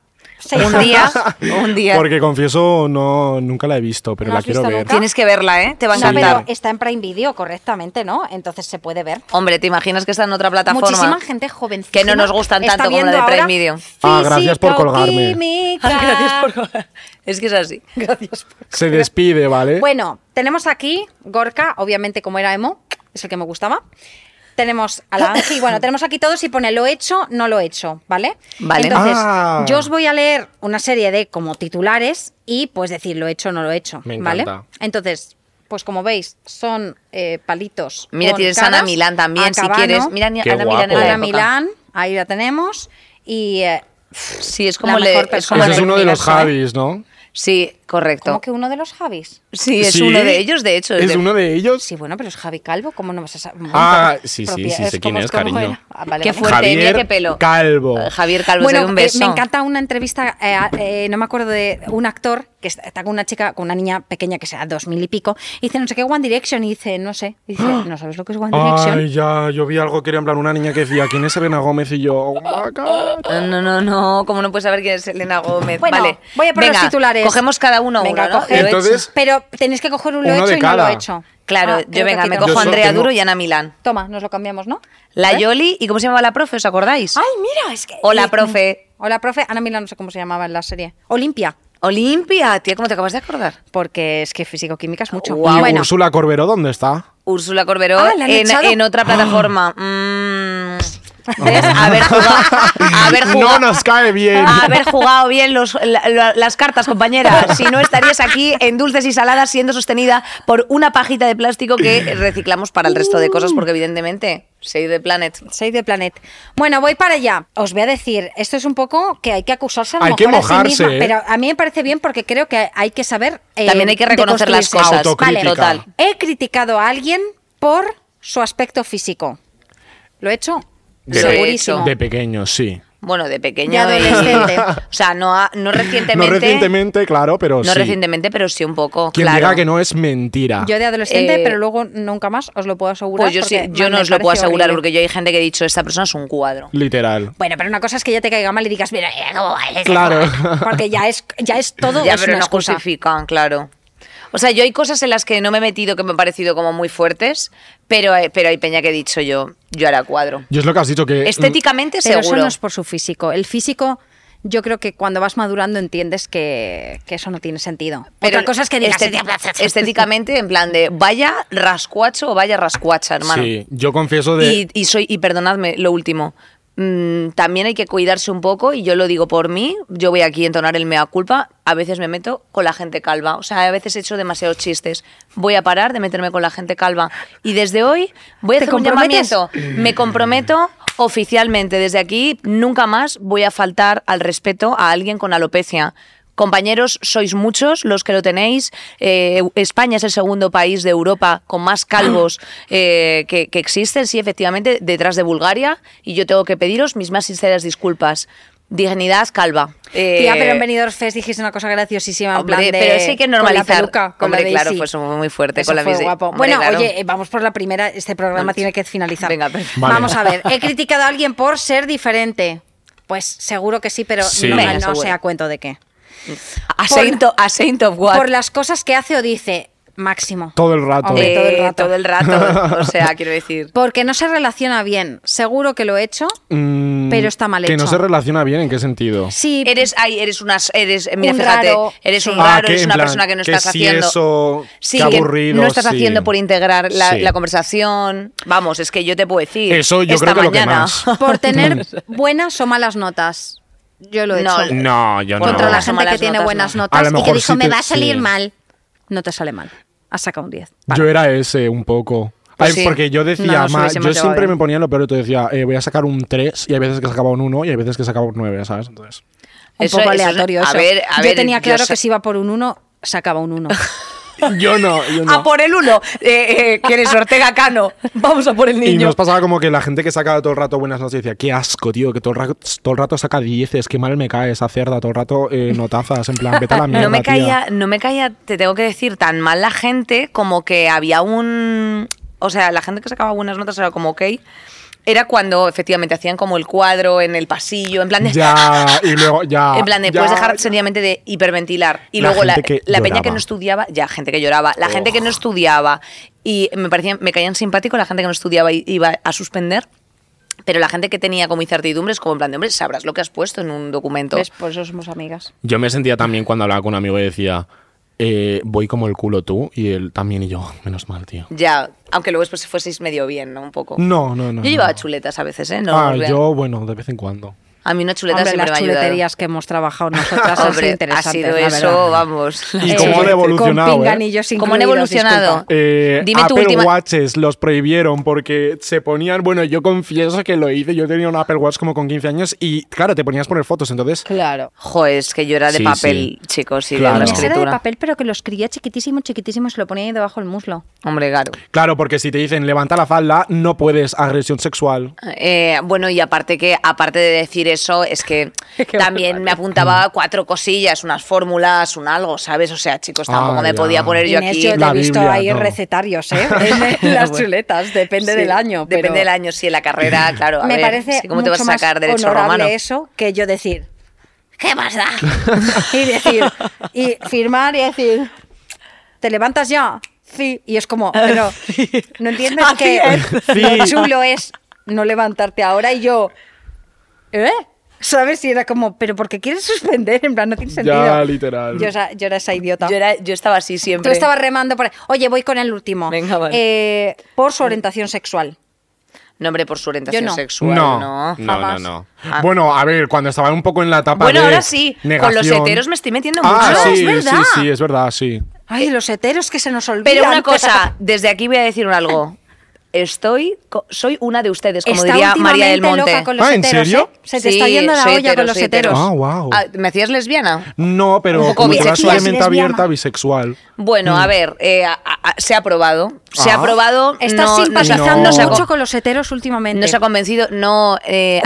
[0.65, 1.11] un día,
[1.63, 1.97] un día.
[1.97, 4.91] porque confieso no nunca la he visto pero ¿No la quiero ver nunca?
[4.91, 5.77] Tienes que verla, ¿eh?
[5.79, 6.37] Te va a No, encantar.
[6.45, 8.23] pero está en Prime Video correctamente, ¿no?
[8.31, 9.21] Entonces se puede ver.
[9.33, 10.89] Hombre, ¿te imaginas que está en otra plataforma?
[10.89, 13.79] Muchísima gente jovencísima Que no nos gustan tanto como la viendo de Prime Video.
[14.03, 15.29] Ah, gracias por colgarme.
[15.31, 16.71] Ay, gracias por...
[17.27, 17.83] Es que es así.
[17.97, 22.81] Gracias por- se despide vale Bueno, tenemos aquí Gorka, obviamente como era emo,
[23.15, 23.83] es el que me gustaba.
[24.61, 28.03] Tenemos a la Angie, bueno, tenemos aquí todos y pone lo hecho, no lo hecho,
[28.09, 28.37] ¿vale?
[28.59, 28.89] Vale.
[28.89, 29.65] Entonces, Ah.
[29.67, 33.53] yo os voy a leer una serie de como titulares y pues decir lo hecho,
[33.53, 34.43] no lo hecho, Me ¿vale?
[34.43, 34.67] encanta.
[34.81, 35.37] Entonces,
[35.67, 38.09] pues como veis, son eh, palitos.
[38.13, 40.11] Mira, con tienes Ana Milán también, si quieres.
[40.11, 40.99] Mira, Qué Ana Milán en la guapo.
[40.99, 41.17] Ana época.
[41.27, 42.91] Milán, ahí la tenemos.
[43.25, 43.83] Y eh,
[44.13, 46.21] Sí, es La como, le, mejor es persona como ese del es uno de los
[46.21, 46.23] ¿eh?
[46.25, 48.31] Javis no Sí, correcto.
[48.31, 49.43] como que uno de los Javis.
[49.53, 50.03] Sí, es ¿Sí?
[50.03, 50.95] uno de ellos, de hecho.
[50.95, 53.39] es de- uno de ellos Sí, bueno, pero es Javi Calvo, ¿cómo no vas a
[53.39, 53.59] saber?
[53.73, 55.79] Ah, sí, sí, sí, sé quién es, cariño.
[55.91, 57.37] Ah, vale, Qué fuerte, mira qué pelo.
[57.39, 59.19] Calvo Eh, Javier Calvo, Bueno, un eh, beso.
[59.19, 63.13] me encanta una entrevista, eh, eh, no me acuerdo de un actor que está, con
[63.13, 65.87] una chica, con una niña pequeña que sea dos mil y pico, y dice, no
[65.89, 68.39] sé qué, One Direction, y dice, no sé, y dice, ¿no sabes lo que es
[68.39, 68.99] One Direction?
[68.99, 71.35] Ay, ya, yo vi algo que era en plan una niña que decía, ¿quién es
[71.39, 71.91] Elena Gómez?
[71.93, 73.25] Y yo, oh my God.
[73.49, 75.81] No, no, no, ¿cómo no puedes saber quién es Elena Gómez?
[75.81, 76.19] Bueno, vale.
[76.37, 77.25] voy a por los titulares.
[77.25, 78.41] Cogemos cada uno Venga, uno, ¿no?
[78.41, 78.51] coge.
[78.55, 78.77] Lo he hecho.
[78.79, 81.25] Entonces- Pero tenéis que coger un lo Uno hecho y no lo hecho.
[81.47, 83.75] Claro, Ah, yo venga, me cojo a Andrea Duro y Ana Milán.
[83.83, 84.81] Toma, nos lo cambiamos, ¿no?
[85.15, 85.41] La ¿Eh?
[85.41, 86.57] Yoli, ¿y cómo se llamaba la profe?
[86.57, 87.17] ¿Os acordáis?
[87.17, 87.97] Ay, mira, es que...
[88.03, 88.87] Hola, profe.
[88.99, 89.45] Hola, profe.
[89.49, 90.95] Ana Milán, no sé cómo se llamaba en la serie.
[91.09, 91.57] Olimpia.
[91.81, 93.55] Olimpia, tía, ¿cómo te acabas de acordar?
[93.73, 95.35] Porque es que físico-química es mucho.
[95.35, 97.07] ¿Y Bueno, Úrsula Corberó dónde está?
[97.25, 98.31] Úrsula Corberó Ah, ¿la han
[98.67, 99.71] en, otra plataforma.
[99.77, 100.79] Mm,
[101.39, 101.65] ¿Ves?
[101.65, 102.35] Haber jugado,
[103.07, 104.47] haber No nos cae bien.
[104.47, 107.47] haber jugado bien los- la- la- las cartas, compañera.
[107.57, 111.77] Si no estarías aquí en dulces y saladas siendo sostenida por una pajita de plástico
[111.77, 115.37] que reciclamos para el resto de cosas, porque evidentemente, Save the Planet.
[115.51, 116.15] Save the Planet.
[116.57, 117.47] Bueno, voy para allá.
[117.55, 120.15] Os voy a decir, esto es un poco que hay que acusarse a lo Hay
[120.15, 120.99] que mejor a sí mojarse, misma, ¿eh?
[120.99, 123.41] pero a mí me parece bien porque creo que hay que saber.
[123.57, 125.03] eh, También hay que reconocer las cosas.
[125.19, 125.85] Vale, Total.
[125.99, 127.21] He criticado a alguien
[127.59, 127.85] por
[128.21, 129.39] su aspecto físico.
[130.21, 130.61] ¿Lo he hecho?
[131.11, 131.79] De, Segurísimo.
[131.79, 131.85] hecho.
[131.87, 132.81] de pequeño, sí.
[133.03, 133.73] Bueno, de pequeño.
[133.87, 134.59] De adolescente.
[134.61, 136.17] o sea, no, no recientemente.
[136.17, 137.79] No recientemente, claro, pero No sí.
[137.79, 139.11] recientemente, pero sí un poco.
[139.11, 139.39] Quien claro.
[139.39, 140.65] diga que no es mentira.
[140.69, 143.25] Yo de adolescente, Eh, pero luego nunca más, os lo puedo asegurar.
[143.29, 144.77] Pues yo, sí, porque yo me no os lo puedo parece asegurar horrible.
[144.83, 146.69] porque yo hay gente que he dicho, esta persona es un cuadro.
[146.73, 147.33] Literal.
[147.39, 149.57] Bueno, pero una cosa es que ya te caiga mal y digas, mira, eh, cómo
[149.75, 150.21] es, Claro.
[150.63, 152.75] Porque ya es, ya es todo ya, es pero una no excusa.
[152.75, 153.71] justifican, claro.
[154.33, 156.17] O sea, yo hay cosas en las que no me he metido que me han
[156.17, 157.51] parecido como muy fuertes,
[157.89, 160.45] pero, hay- pero hay peña que he dicho yo, yo hará cuadro.
[160.51, 161.29] Yo es lo que has dicho que...
[161.29, 162.37] Estéticamente Pero seguro.
[162.37, 163.33] eso no es por su físico.
[163.33, 163.99] El físico,
[164.43, 168.07] yo creo que cuando vas madurando entiendes que, que eso no tiene sentido.
[168.21, 169.03] Pero Otra cosa es que digas...
[169.03, 173.43] estéti- estéticamente, en plan de vaya rascuacho o vaya rascuacha, hermano.
[173.43, 174.53] Sí, yo confieso de...
[174.53, 176.35] Y, y soy, y perdonadme, lo último.
[176.81, 180.23] Mm, también hay que cuidarse un poco, y yo lo digo por mí, yo voy
[180.23, 183.43] aquí a entonar el mea culpa, a veces me meto con la gente calva, o
[183.43, 185.05] sea, a veces he hecho demasiados chistes.
[185.35, 187.11] Voy a parar de meterme con la gente calva.
[187.43, 189.51] Y desde hoy voy a ¿Te hacer un llamamiento.
[189.77, 195.33] Me comprometo oficialmente, desde aquí, nunca más voy a faltar al respeto a alguien con
[195.33, 195.95] alopecia.
[196.41, 198.71] Compañeros, sois muchos los que lo tenéis.
[198.99, 204.07] Eh, España es el segundo país de Europa con más calvos eh, que, que existen,
[204.07, 205.77] sí, efectivamente, detrás de Bulgaria.
[206.03, 208.27] Y yo tengo que pediros mis más sinceras disculpas.
[208.71, 209.75] Dignidad calva.
[209.93, 212.73] Eh, Tía, pero en Benidorm Fest dijiste una cosa graciosísima en hombre, plan de...
[212.73, 213.77] pero hay que con la normalizar.
[213.77, 216.05] peluca, con Hombre, la claro, eso muy fuerte Eso con la fue Daisy.
[216.05, 216.27] guapo.
[216.29, 216.79] Hombre, Bueno, claro.
[216.79, 217.89] oye, vamos por la primera.
[217.89, 219.29] Este programa tiene que finalizar.
[219.29, 219.49] Venga.
[219.49, 219.67] Vale.
[219.77, 220.41] Vamos a ver.
[220.51, 222.63] He criticado a alguien por ser diferente.
[223.07, 224.49] Pues seguro que sí, pero Sí.
[224.49, 225.79] no, Venga, no cuento de qué.
[226.77, 228.17] A Saint, of, a Saint of What.
[228.17, 230.53] Por las cosas que hace o dice, máximo.
[230.57, 231.09] Todo el rato.
[231.09, 231.85] Hombre, Eh, todo el rato.
[231.85, 233.71] todo el rato, o sea, quiero decir.
[233.75, 235.21] Porque no se relaciona bien.
[235.25, 237.85] Seguro que lo he hecho, Mm, pero está mal Que hecho.
[237.85, 239.31] no se relaciona bien, ¿en qué sentido?
[239.31, 242.39] Sí, Eres, ay, eres unas, eres, mira, Un fíjate, raro, eres un sí.
[242.41, 244.07] Ah, raro, que eres una plan, persona que no que estás si haciendo.
[244.09, 245.91] eso, sí, qué que aburrido, no estás sí.
[245.97, 247.19] haciendo por integrar la, Sí.
[247.21, 248.33] la conversación.
[248.47, 249.73] Vamos, es que yo te puedo decir.
[249.75, 251.05] Eso yo esta creo que lo que mañana, más.
[251.19, 253.57] por tener buenas o malas notas.
[254.01, 254.75] Yo lo he No, hecho.
[254.75, 255.45] No, yo no.
[255.47, 256.85] Contra la gente que tiene notas, buenas no.
[256.91, 258.21] A notas y que dijo, sí me te- va a salir sí.
[258.21, 258.53] mal.
[259.09, 259.71] No te sale mal.
[260.11, 260.73] Has sacado un 10.
[260.97, 262.33] Yo era ese un poco.
[262.57, 262.85] Pues Ay, sí.
[262.85, 264.51] Porque yo decía, ma- yo siempre bien.
[264.51, 267.01] me ponía lo peor, te decía, eh, voy a sacar un 3 y hay veces
[267.01, 268.89] que sacaba un 1 y hay veces que sacaba un 9, ¿sabes?
[268.89, 269.23] Entonces,
[269.79, 270.73] Un Eso- poco eso es- aleatorio a eso.
[270.77, 273.41] ver, a yo ver, tenía yo claro sé- que si iba por un 1, sacaba
[273.41, 273.69] un 1.
[274.59, 275.33] yo no, yo no.
[275.33, 276.01] A por el uno.
[276.21, 277.93] Eh, eh, ¿Quién es Ortega Cano?
[278.15, 279.07] Vamos a por el Y niño.
[279.07, 281.53] nos pasaba como que la gente que sacaba todo el rato buenas notas decía, qué
[281.53, 284.51] asco, tío, que todo el rato, todo el rato saca dieces, qué mal me cae
[284.51, 287.21] esa cerda, todo el rato eh, notazas, en plan, vete a la mierda, no me
[287.21, 287.33] tía".
[287.33, 291.23] caía, no me caía, te tengo que decir, tan mal la gente como que había
[291.23, 292.09] un.
[292.39, 294.23] O sea, la gente que sacaba buenas notas era como ok.
[295.07, 298.33] Era cuando efectivamente hacían como el cuadro en el pasillo, en plan de.
[298.33, 299.79] Ya, y luego ya.
[299.79, 300.59] En plan de, ya, puedes dejar ya.
[300.59, 302.01] sencillamente de hiperventilar.
[302.13, 304.75] Y La luego la, la peña que no estudiaba, ya, gente que lloraba.
[304.77, 306.01] La gente que no estudiaba
[306.45, 309.89] y me parecían, me caían simpáticos, la gente que no estudiaba y iba a suspender.
[310.65, 313.23] Pero la gente que tenía como incertidumbres, como en plan de, hombre, sabrás lo que
[313.23, 314.37] has puesto en un documento.
[314.37, 314.51] ¿Ves?
[314.51, 315.55] Por eso somos amigas.
[315.63, 317.67] Yo me sentía también cuando hablaba con un amigo y decía,
[318.23, 321.47] eh, voy como el culo tú, y él también y yo, menos mal, tío.
[321.49, 323.63] Ya, aunque luego después fueseis medio bien, ¿no?
[323.63, 323.97] Un poco.
[323.99, 324.63] No, no, no.
[324.63, 324.99] Yo llevaba no.
[324.99, 325.81] chuletas a veces, ¿eh?
[325.81, 327.55] No, ah, yo, bueno, de vez en cuando.
[327.83, 329.01] A mí una chuleta Hombre, siempre las me ha ayudado.
[329.01, 332.75] chuleterías que hemos trabajado nosotras han sido Hombre, ha sido la eso, vamos.
[332.75, 334.05] ¿Y Eh, cómo han evolucionado, Con eh?
[334.05, 335.65] pinganillos ¿Cómo han evolucionado?
[335.69, 340.57] Eh, Dime tu Apple última- Watches los prohibieron porque se ponían, bueno, yo confieso que
[340.57, 343.47] lo hice, yo tenía un Apple Watch como con 15 años y claro, te ponías
[343.47, 344.73] a poner fotos, entonces Claro.
[344.77, 347.15] Joder, es que yo era de Sí, papel, chicos, y Claro.
[347.19, 347.71] de una Ese era de escritura.
[347.73, 350.85] papel, pero que lo escribía chiquitísimo, chiquitísimo se lo ponía ahí debajo del muslo.
[351.05, 351.53] Hombre, claro.
[351.71, 355.15] Claro, porque si te dicen levanta la falda, no puedes agresión sexual.
[355.37, 358.53] Eh, bueno, y aparte que, aparte de decir eso es que
[358.99, 362.71] también me apuntaba cuatro cosillas, unas fórmulas, un algo, ¿sabes?
[362.73, 364.63] O sea, chicos, tampoco Ah, me podía poner yo Inés, aquí.
[364.63, 365.59] yo te he visto Biblia, ahí no.
[365.59, 366.49] recetarios, ¿eh?
[367.03, 368.87] En las chuletas, depende Sí, del año.
[368.87, 370.63] Depende del año, sí, en la carrera, claro.
[370.63, 372.65] a me ver, parece sí, ¿Cómo te vas mucho a sacar más derecho honorable romano?
[372.75, 373.87] eso que yo decir,
[374.59, 375.07] ¿qué más da?
[375.93, 376.45] y decir,
[376.93, 378.31] y firmar y decir,
[379.21, 380.01] ¿te levantas ya?
[380.37, 380.63] Sí.
[380.65, 381.53] Y es como, pero
[382.21, 383.01] no entiendes que
[383.57, 384.53] lo chulo es
[384.87, 386.31] no levantarte ahora y yo,
[387.33, 387.51] ¿eh?
[388.03, 388.43] ¿Sabes?
[388.47, 390.21] Y era como, ¿pero por qué quieres suspender?
[390.25, 391.05] En plan, no tiene sentido.
[391.05, 391.79] Ya, literal.
[391.79, 392.89] Yo, era- yo era esa idiota.
[392.89, 394.13] Yo, era, yo estaba así Tú siempre.
[394.13, 394.93] estabas remando por ahí.
[395.09, 396.09] Oye, voy con el último.
[396.09, 396.55] Venga, vale.
[396.57, 398.57] Eh, por su orientación sexual.
[399.39, 400.35] No, hombre, por su orientación Yo no.
[400.35, 401.35] sexual, no, no.
[401.35, 401.81] no, no, jamás.
[401.81, 402.07] no.
[402.25, 402.41] Ah.
[402.43, 404.97] Bueno, a ver, cuando estaba un poco en la etapa Bueno, de ahora sí.
[405.03, 406.83] Con los negación- heteros me estoy metiendo Ah, mucho.
[406.83, 407.43] sí, es sí, verdad.
[407.55, 408.43] sí, es verdad, sí.
[408.67, 410.05] Ay, los heteros que se nos olvidan.
[410.05, 412.37] Pero una cosa, desde aquí voy a decir algo.
[412.93, 413.57] Estoy,
[413.89, 415.99] soy una de ustedes, como Está diría María del Monte.
[416.01, 417.11] loca con los Ah, ¿en heteros, serio?
[417.15, 417.19] ¿eh?
[417.23, 418.93] Se te Sí, está yendo la olla con hetero, los soy heteros.
[418.93, 419.07] hetero.
[419.07, 419.11] Ah,
[419.43, 419.51] wow.
[419.53, 420.75] Ah, ¿Me hacías lesbiana?
[420.77, 421.97] No, pero como bisexual.
[421.97, 423.57] suavemente abierta, bisexual.
[423.77, 426.13] Bueno, a ver, eh, a- a- se ha probado.
[426.33, 426.55] Se Ah.
[426.55, 427.17] ha probado.
[427.21, 429.81] Estás no- simpatizando no se ha mucho con- con los heteros últimamente.
[429.81, 430.99] No se ha convencido, no.
[431.05, 431.41] Eh,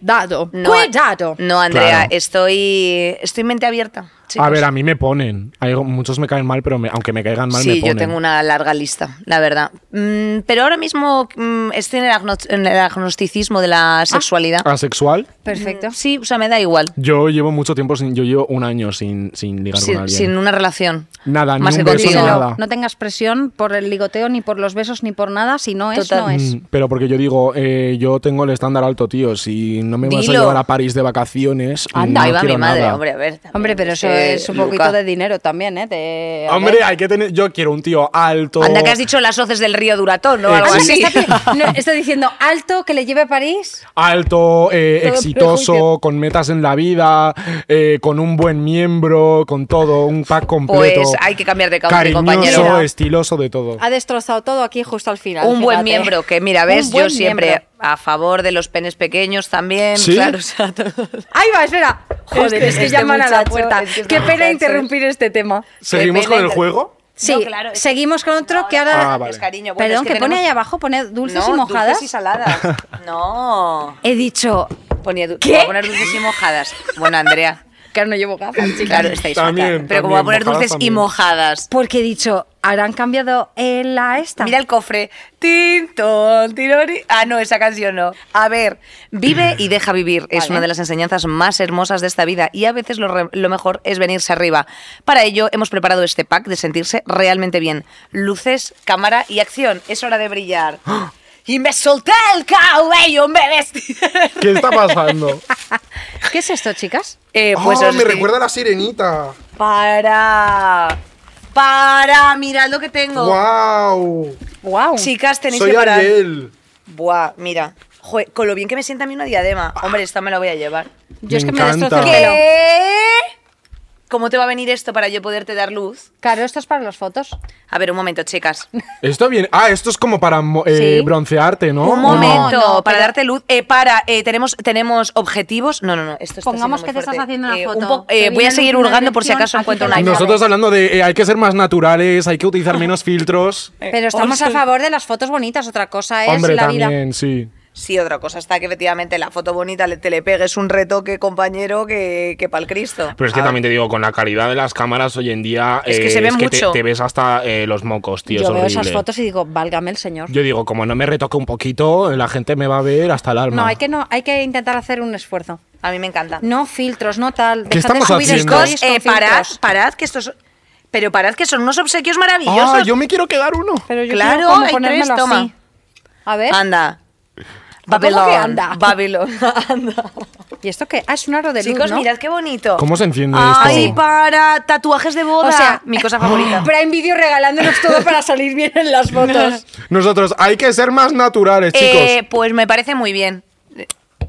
[0.00, 1.34] Cuidado, no, cuidado.
[1.38, 2.08] No, Andrea, Claro.
[2.10, 4.10] estoy, estoy mente abierta.
[4.38, 5.52] A ver, a mí me ponen.
[5.58, 7.96] Hay, muchos me caen mal, pero me- aunque me caigan mal, me Sí, ponen.
[7.96, 9.72] yo tengo una larga lista, la verdad.
[9.90, 14.60] Mm, pero ahora mismo mm, estoy en el, agno- en el agnosticismo de la sexualidad.
[14.64, 15.26] ¿Asexual?
[15.42, 15.88] Perfecto.
[15.92, 16.86] Sí, o sea, me da igual.
[16.94, 18.14] Yo llevo mucho tiempo sin.
[18.14, 20.16] Yo llevo un año sin, sin ligar con Sin, alguien.
[20.16, 21.08] sin una relación.
[21.24, 22.26] Nada, ni Más un que beso, contigo.
[22.26, 22.54] nada.
[22.58, 25.58] No tengas presión por el ligoteo, ni por los besos, ni por nada.
[25.58, 26.20] Si no es, Total.
[26.24, 26.54] no es.
[26.54, 29.36] Mm, Pero porque yo digo, eh, yo tengo el estándar alto, tío.
[29.36, 32.56] Si no me vas a llevar a París de vacaciones, Anda, no ahí va mi
[32.56, 32.94] madre, nada.
[32.94, 33.32] hombre, a ver.
[33.34, 34.66] también, Hombre, pero eso eh, es un Luca.
[34.68, 35.86] poquito de dinero también, ¿eh?
[35.86, 36.84] De- Hombre, ver.
[36.84, 37.32] hay que tener.
[37.32, 38.62] Yo quiero un tío alto.
[38.62, 40.48] Anda, que has dicho las hoces del río Duratón, ¿no?
[40.50, 41.02] Eh, Algo así.
[41.02, 43.84] está, no, está diciendo alto que le lleve a París.
[43.94, 45.98] Alto, eh, exitoso, prejuicio.
[46.00, 47.34] con metas en la vida,
[47.68, 51.02] eh, con un buen miembro, con todo, un pack completo.
[51.02, 52.80] Pues hay que cambiar de cauce, Cariñoso, compañero.
[52.80, 53.76] Estiloso, de todo.
[53.80, 55.46] Ha destrozado todo aquí justo al final.
[55.46, 57.66] Un buen miembro, que mira, ves, yo siempre miembro.
[57.80, 59.96] a favor de los penes pequeños también.
[59.98, 60.14] ¿Sí?
[60.14, 60.72] Claro, o sea,
[61.32, 62.02] Ahí va, espera.
[62.26, 63.82] Joder, Este- es que este llaman a la puerta.
[63.82, 65.64] es que Qué pena muchacho- interrumpir este tema.
[65.80, 66.96] ¿Seguimos con el juego?
[67.14, 69.12] Sí, No, claro, es- seguimos con otro que ahora.
[69.14, 69.36] Ah, vale.
[69.38, 69.74] cariño.
[69.74, 71.86] Bueno, Perdón, es que, pone tenemos- ahí abajo, pone dulces no, y mojadas.
[71.88, 72.58] Dulces y saladas.
[73.06, 73.96] No.
[74.02, 74.68] He dicho,
[75.02, 75.52] Ponía du- ¿Qué?
[75.52, 76.74] Voy a poner dulces y mojadas.
[76.98, 77.64] Bueno, Andrea.
[77.92, 78.86] Que no llevo gafas, chicas.
[78.86, 79.86] Claro, estáis También, fatal.
[79.88, 80.94] Pero como voy a poner también, dulces y también.
[80.94, 81.68] mojadas.
[81.70, 84.44] Porque he dicho, ¿habrán cambiado eh, la esta?
[84.44, 85.10] Mira el cofre.
[85.38, 87.02] Tintón, tirori.
[87.08, 88.12] Ah, no, esa canción no.
[88.32, 88.78] A ver,
[89.10, 90.26] vive y deja vivir.
[90.30, 90.50] Es Vale.
[90.52, 93.48] una de las enseñanzas más hermosas de esta vida y a veces lo, re- lo
[93.48, 94.66] mejor es venirse arriba.
[95.04, 97.84] Para ello hemos preparado este pack de sentirse realmente bien.
[98.10, 99.82] Luces, cámara y acción.
[99.88, 100.78] Es hora de brillar.
[101.46, 103.96] Y me solté el cabello, me vestí.
[104.40, 105.40] ¿Qué está pasando?
[106.30, 107.18] ¿Qué es esto, chicas?
[107.32, 109.32] Eh, pues Ah, os me estoy- recuerda a la sirenita.
[109.56, 110.96] Para.
[111.52, 113.24] Para, mirad lo que tengo.
[113.26, 114.36] ¡Wow!
[114.62, 114.96] ¡Wow!
[114.96, 115.98] Chicas, tenéis Soy que parar.
[115.98, 116.52] Ariel.
[116.86, 117.74] Buah, mira.
[118.00, 119.74] Joder, con lo bien que me sienta a mí una diadema.
[119.82, 120.86] Hombre, esta me la voy a llevar.
[121.22, 122.18] Yo es Me que me destrozo el encanta.
[122.20, 122.32] pelo.
[122.32, 123.39] ¿Qué?
[124.10, 126.10] ¿Cómo te va a venir esto para yo poderte dar luz?
[126.18, 127.38] Claro, esto es para las fotos.
[127.70, 128.68] A ver, un momento, chicas.
[129.02, 129.48] Esto viene.
[129.52, 131.04] Ah, esto es como para mo- eh, Sí.
[131.04, 131.84] broncearte, ¿no?
[131.84, 132.02] Un ¿O no?
[132.18, 133.42] momento, no, para pero- darte luz.
[133.46, 135.82] Eh, para, eh, tenemos, tenemos objetivos.
[135.84, 136.12] No, no, no.
[136.18, 137.22] Esto está Pongamos siendo que te estás fuerte.
[137.32, 137.88] haciendo una Eh, un foto.
[137.88, 140.02] po- Te eh, voy a seguir una hurgando por si acaso encuentro una la.
[140.02, 143.72] Nosotros hablando de eh, hay que ser más naturales, hay que utilizar menos filtros.
[143.78, 145.68] Pero estamos a favor de las fotos bonitas.
[145.68, 146.86] Otra cosa es Hombre, la vida.
[146.86, 147.48] también, sí.
[147.72, 151.20] Sí, otra cosa está que efectivamente la foto bonita le, te le pegues un retoque,
[151.20, 153.12] compañero, que, que pa'l Cristo.
[153.16, 155.42] Pero es que Ah, también te digo, con la calidad de las cámaras hoy en
[155.42, 155.80] día.
[155.86, 156.72] Es que se ve te- mucho.
[156.72, 158.38] Te, ves hasta eh, los mocos, tío.
[158.40, 158.80] Yo es veo horrible.
[158.80, 160.30] esas fotos y digo, válgame el señor.
[160.32, 163.30] Yo digo, como no me retoque un poquito, la gente me va a ver hasta
[163.32, 163.56] el alma.
[163.62, 165.60] No, hay que no, hay que intentar hacer un esfuerzo.
[165.80, 166.40] A mí me encanta.
[166.42, 167.68] No filtros, no tal.
[167.68, 168.52] ¿Qué Dejad de estamos subir haciendo?
[168.56, 170.32] con eh, parad, parad, que estos.
[170.90, 172.74] Pero parad, que son unos obsequios maravillosos.
[172.80, 173.74] Ah, yo me quiero quedar uno.
[173.86, 175.40] Pero yo Claro, quiero como hay tres, toma.
[175.42, 175.52] así.
[176.24, 176.52] A ver.
[176.54, 176.99] Anda.
[177.86, 178.42] ¿Cómo que Babylon.
[178.42, 178.74] anda?
[178.78, 179.38] Babylon.
[179.68, 180.12] Anda.
[180.62, 181.02] ¿Y esto qué?
[181.06, 181.96] Ah, es un aro de luz, Chicos, ¿no?
[181.96, 182.76] mirad qué bonito.
[182.76, 183.94] ¿Cómo se enciende Ay, esto?
[183.94, 185.48] para tatuajes de boda.
[185.48, 186.62] O sea, mi cosa favorita.
[186.64, 189.64] Prime Video regalándonos todo para salir bien en las fotos.
[189.88, 191.88] Nosotros, hay que ser más naturales, chicos.
[191.94, 193.42] Eh, pues me parece muy bien.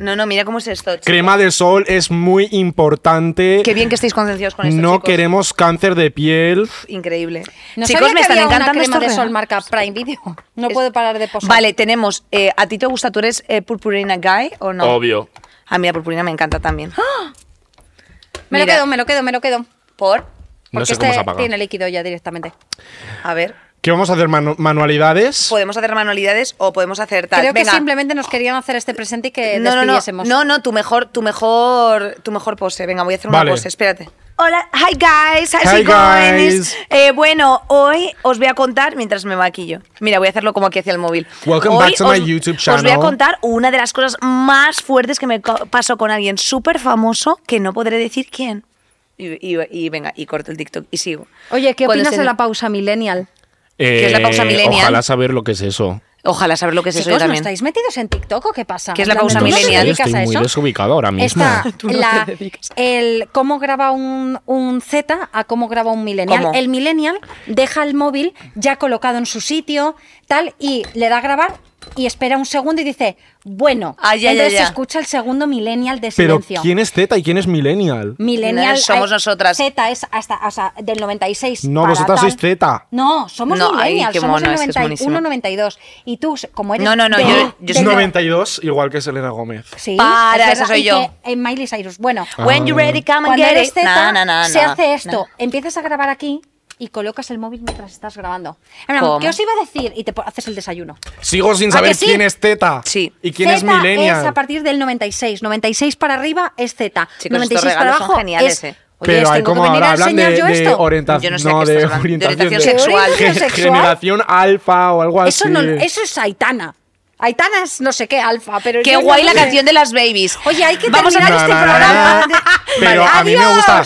[0.01, 0.91] No, no, mira cómo es esto.
[1.03, 3.61] Crema de sol es muy importante.
[3.63, 4.81] Qué bien que estéis concienciados con esto.
[4.81, 5.05] no chicos.
[5.05, 6.67] queremos cáncer de piel.
[6.87, 7.43] Increíble.
[7.75, 10.19] ¿No chicos, sabía me que están encantando crema de sol marca Prime Video?
[10.55, 11.49] No Es- puedo parar de posar.
[11.49, 12.23] Vale, tenemos.
[12.31, 13.11] eh, ¿A ti te gusta?
[13.11, 14.85] ¿Tú eres eh, purpurina guy o no?
[14.85, 15.29] Obvio.
[15.67, 16.91] A mí la purpurina me encanta también.
[18.49, 19.65] Me lo quedo, me lo quedo, me lo quedo.
[19.95, 20.21] ¿Por?
[20.71, 21.37] No Porque sé cómo este se apaga.
[21.37, 22.53] tiene líquido ya directamente.
[23.23, 23.55] A ver.
[23.81, 24.27] ¿Qué vamos a hacer?
[24.27, 25.47] Manu- ¿Manualidades?
[25.49, 27.39] Podemos hacer manualidades o podemos hacer tal.
[27.39, 27.71] Creo que Venga.
[27.73, 31.07] simplemente nos querían hacer este presente y que no, no, no, no, no, tu mejor,
[31.07, 32.85] tu mejor, tu mejor pose.
[32.85, 33.51] Venga, voy a hacer una Vale.
[33.51, 33.67] pose.
[33.67, 34.07] Espérate.
[34.37, 36.49] Hola, hi guys, how's Hi, it going?
[36.49, 36.75] guys.
[36.89, 39.81] Eh, bueno, hoy os voy a contar mientras me maquillo.
[39.99, 41.25] Mira, voy a hacerlo como aquí hacia el móvil.
[41.47, 42.99] Welcome Hoy back to my os- YouTube Os voy a channel.
[42.99, 47.59] contar una de las cosas más fuertes que me pasó con alguien súper famoso que
[47.59, 48.63] no podré decir quién.
[49.17, 51.25] Y, y- y venga, y corto el TikTok y sigo.
[51.49, 53.27] Oye, ¿qué Cuando opinas de la pausa millennial?
[53.85, 54.81] ¿Qué es la pausa Eh, millennial?
[54.83, 56.01] Ojalá saber lo que es eso.
[56.23, 57.41] Ojalá saber lo que es eso yo Chicos, ¿no también.
[57.41, 58.93] estáis metidos en TikTok o qué pasa?
[58.93, 59.85] ¿Qué es la pausa ¿tú no te millennial?
[59.87, 61.43] dedicas Estoy a muy desubicado ahora mismo.
[61.43, 62.27] Está no la-
[62.75, 66.43] el cómo graba un, un Z a cómo graba un millennial.
[66.43, 66.53] ¿Cómo?
[66.53, 69.95] El millennial deja el móvil ya colocado en su sitio,
[70.27, 71.55] tal, y le da a grabar
[71.95, 74.59] y espera un segundo y dice, bueno, Ah, ya, ya, entonces ya.
[74.59, 76.61] se escucha el segundo millennial de Pero silencio.
[76.61, 78.15] ¿quién es Zeta y quién es Millennial?
[78.17, 78.75] Millennial.
[78.75, 79.57] No, somos eh, nosotras.
[79.57, 81.65] Z es hasta, o sea, del 96.
[81.65, 82.31] No, para vosotras tal.
[82.31, 82.87] sois Z.
[82.91, 85.21] No, somos No, millennials, somos mono, del es que es 91, buenísimo.
[85.21, 85.79] 92.
[86.05, 89.01] Y tú, como eres No, no, no, de- yo- yo de- soy 92, igual que
[89.01, 89.65] Selena Gómez.
[89.75, 90.99] Sí, Para, esa soy yo.
[91.23, 91.97] que en Miley Cyrus.
[91.97, 93.73] Bueno, When you ready, come and cuando get eres it.
[93.75, 95.25] Z, Na, na, na, se hace esto.
[95.37, 96.41] Empiezas a grabar aquí
[96.81, 98.57] y colocas el móvil mientras estás grabando.
[98.99, 99.19] ¿Cómo?
[99.19, 99.93] ¿Qué os iba a decir?
[99.95, 100.97] Y te haces el desayuno.
[101.21, 102.05] Sigo sin ¿A saber sí?
[102.07, 102.81] quién es Zeta.
[102.85, 103.13] Sí.
[103.21, 104.19] ¿Y quién es Z Millennial?
[104.21, 105.43] es a partir del 96.
[105.43, 107.07] 96 para arriba es Z.
[107.19, 108.63] Chicos, 96 estos para abajo son geniales, es...
[108.63, 108.75] eh.
[108.97, 111.65] Oye, Pero ¿os hay como ahora hablan de, yo de orientación, Yo no sé no,
[111.65, 111.95] de hablando.
[111.95, 113.11] De orientación, orientación sexual.
[113.13, 113.73] Orientación sexual.
[113.73, 115.53] generación alfa o algo Eso, así.
[115.53, 116.75] no, eso es Aitana.
[117.21, 119.37] Aitana es no sé qué alfa, pero Qué guay la sé.
[119.37, 120.37] canción de las babies.
[120.45, 122.27] Oye, hay que Vamos a terminar Na, este programa.
[122.79, 123.83] Pero Vale, a mí me gusta.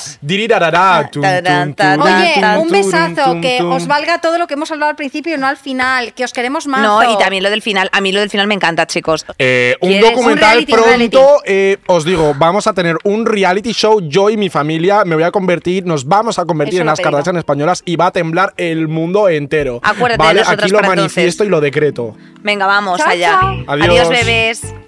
[2.02, 5.48] Oye, un besazo, que os valga todo lo que hemos hablado al principio y no
[5.48, 6.82] al final, que os queremos más.
[6.82, 7.90] No, y también lo del final.
[7.92, 9.26] A mí lo del final me encanta, chicos.
[9.38, 10.10] Eh, un ¿Quieres?
[10.12, 11.42] documental Un reality, un pronto.
[11.46, 14.00] eh, os digo, vamos a tener un reality show.
[14.02, 17.00] Yo y mi familia me voy a convertir, nos vamos a convertir Eso en las.
[17.00, 19.80] Kardashian españolas y va a temblar el mundo entero.
[19.84, 20.42] Acuérdate de ¿vale?
[20.48, 21.48] Aquí lo manifiesto entonces.
[21.48, 22.16] y lo decreto.
[22.42, 23.64] Venga, vamos Chao, chao.
[23.68, 24.10] Adiós.
[24.10, 24.86] bebés.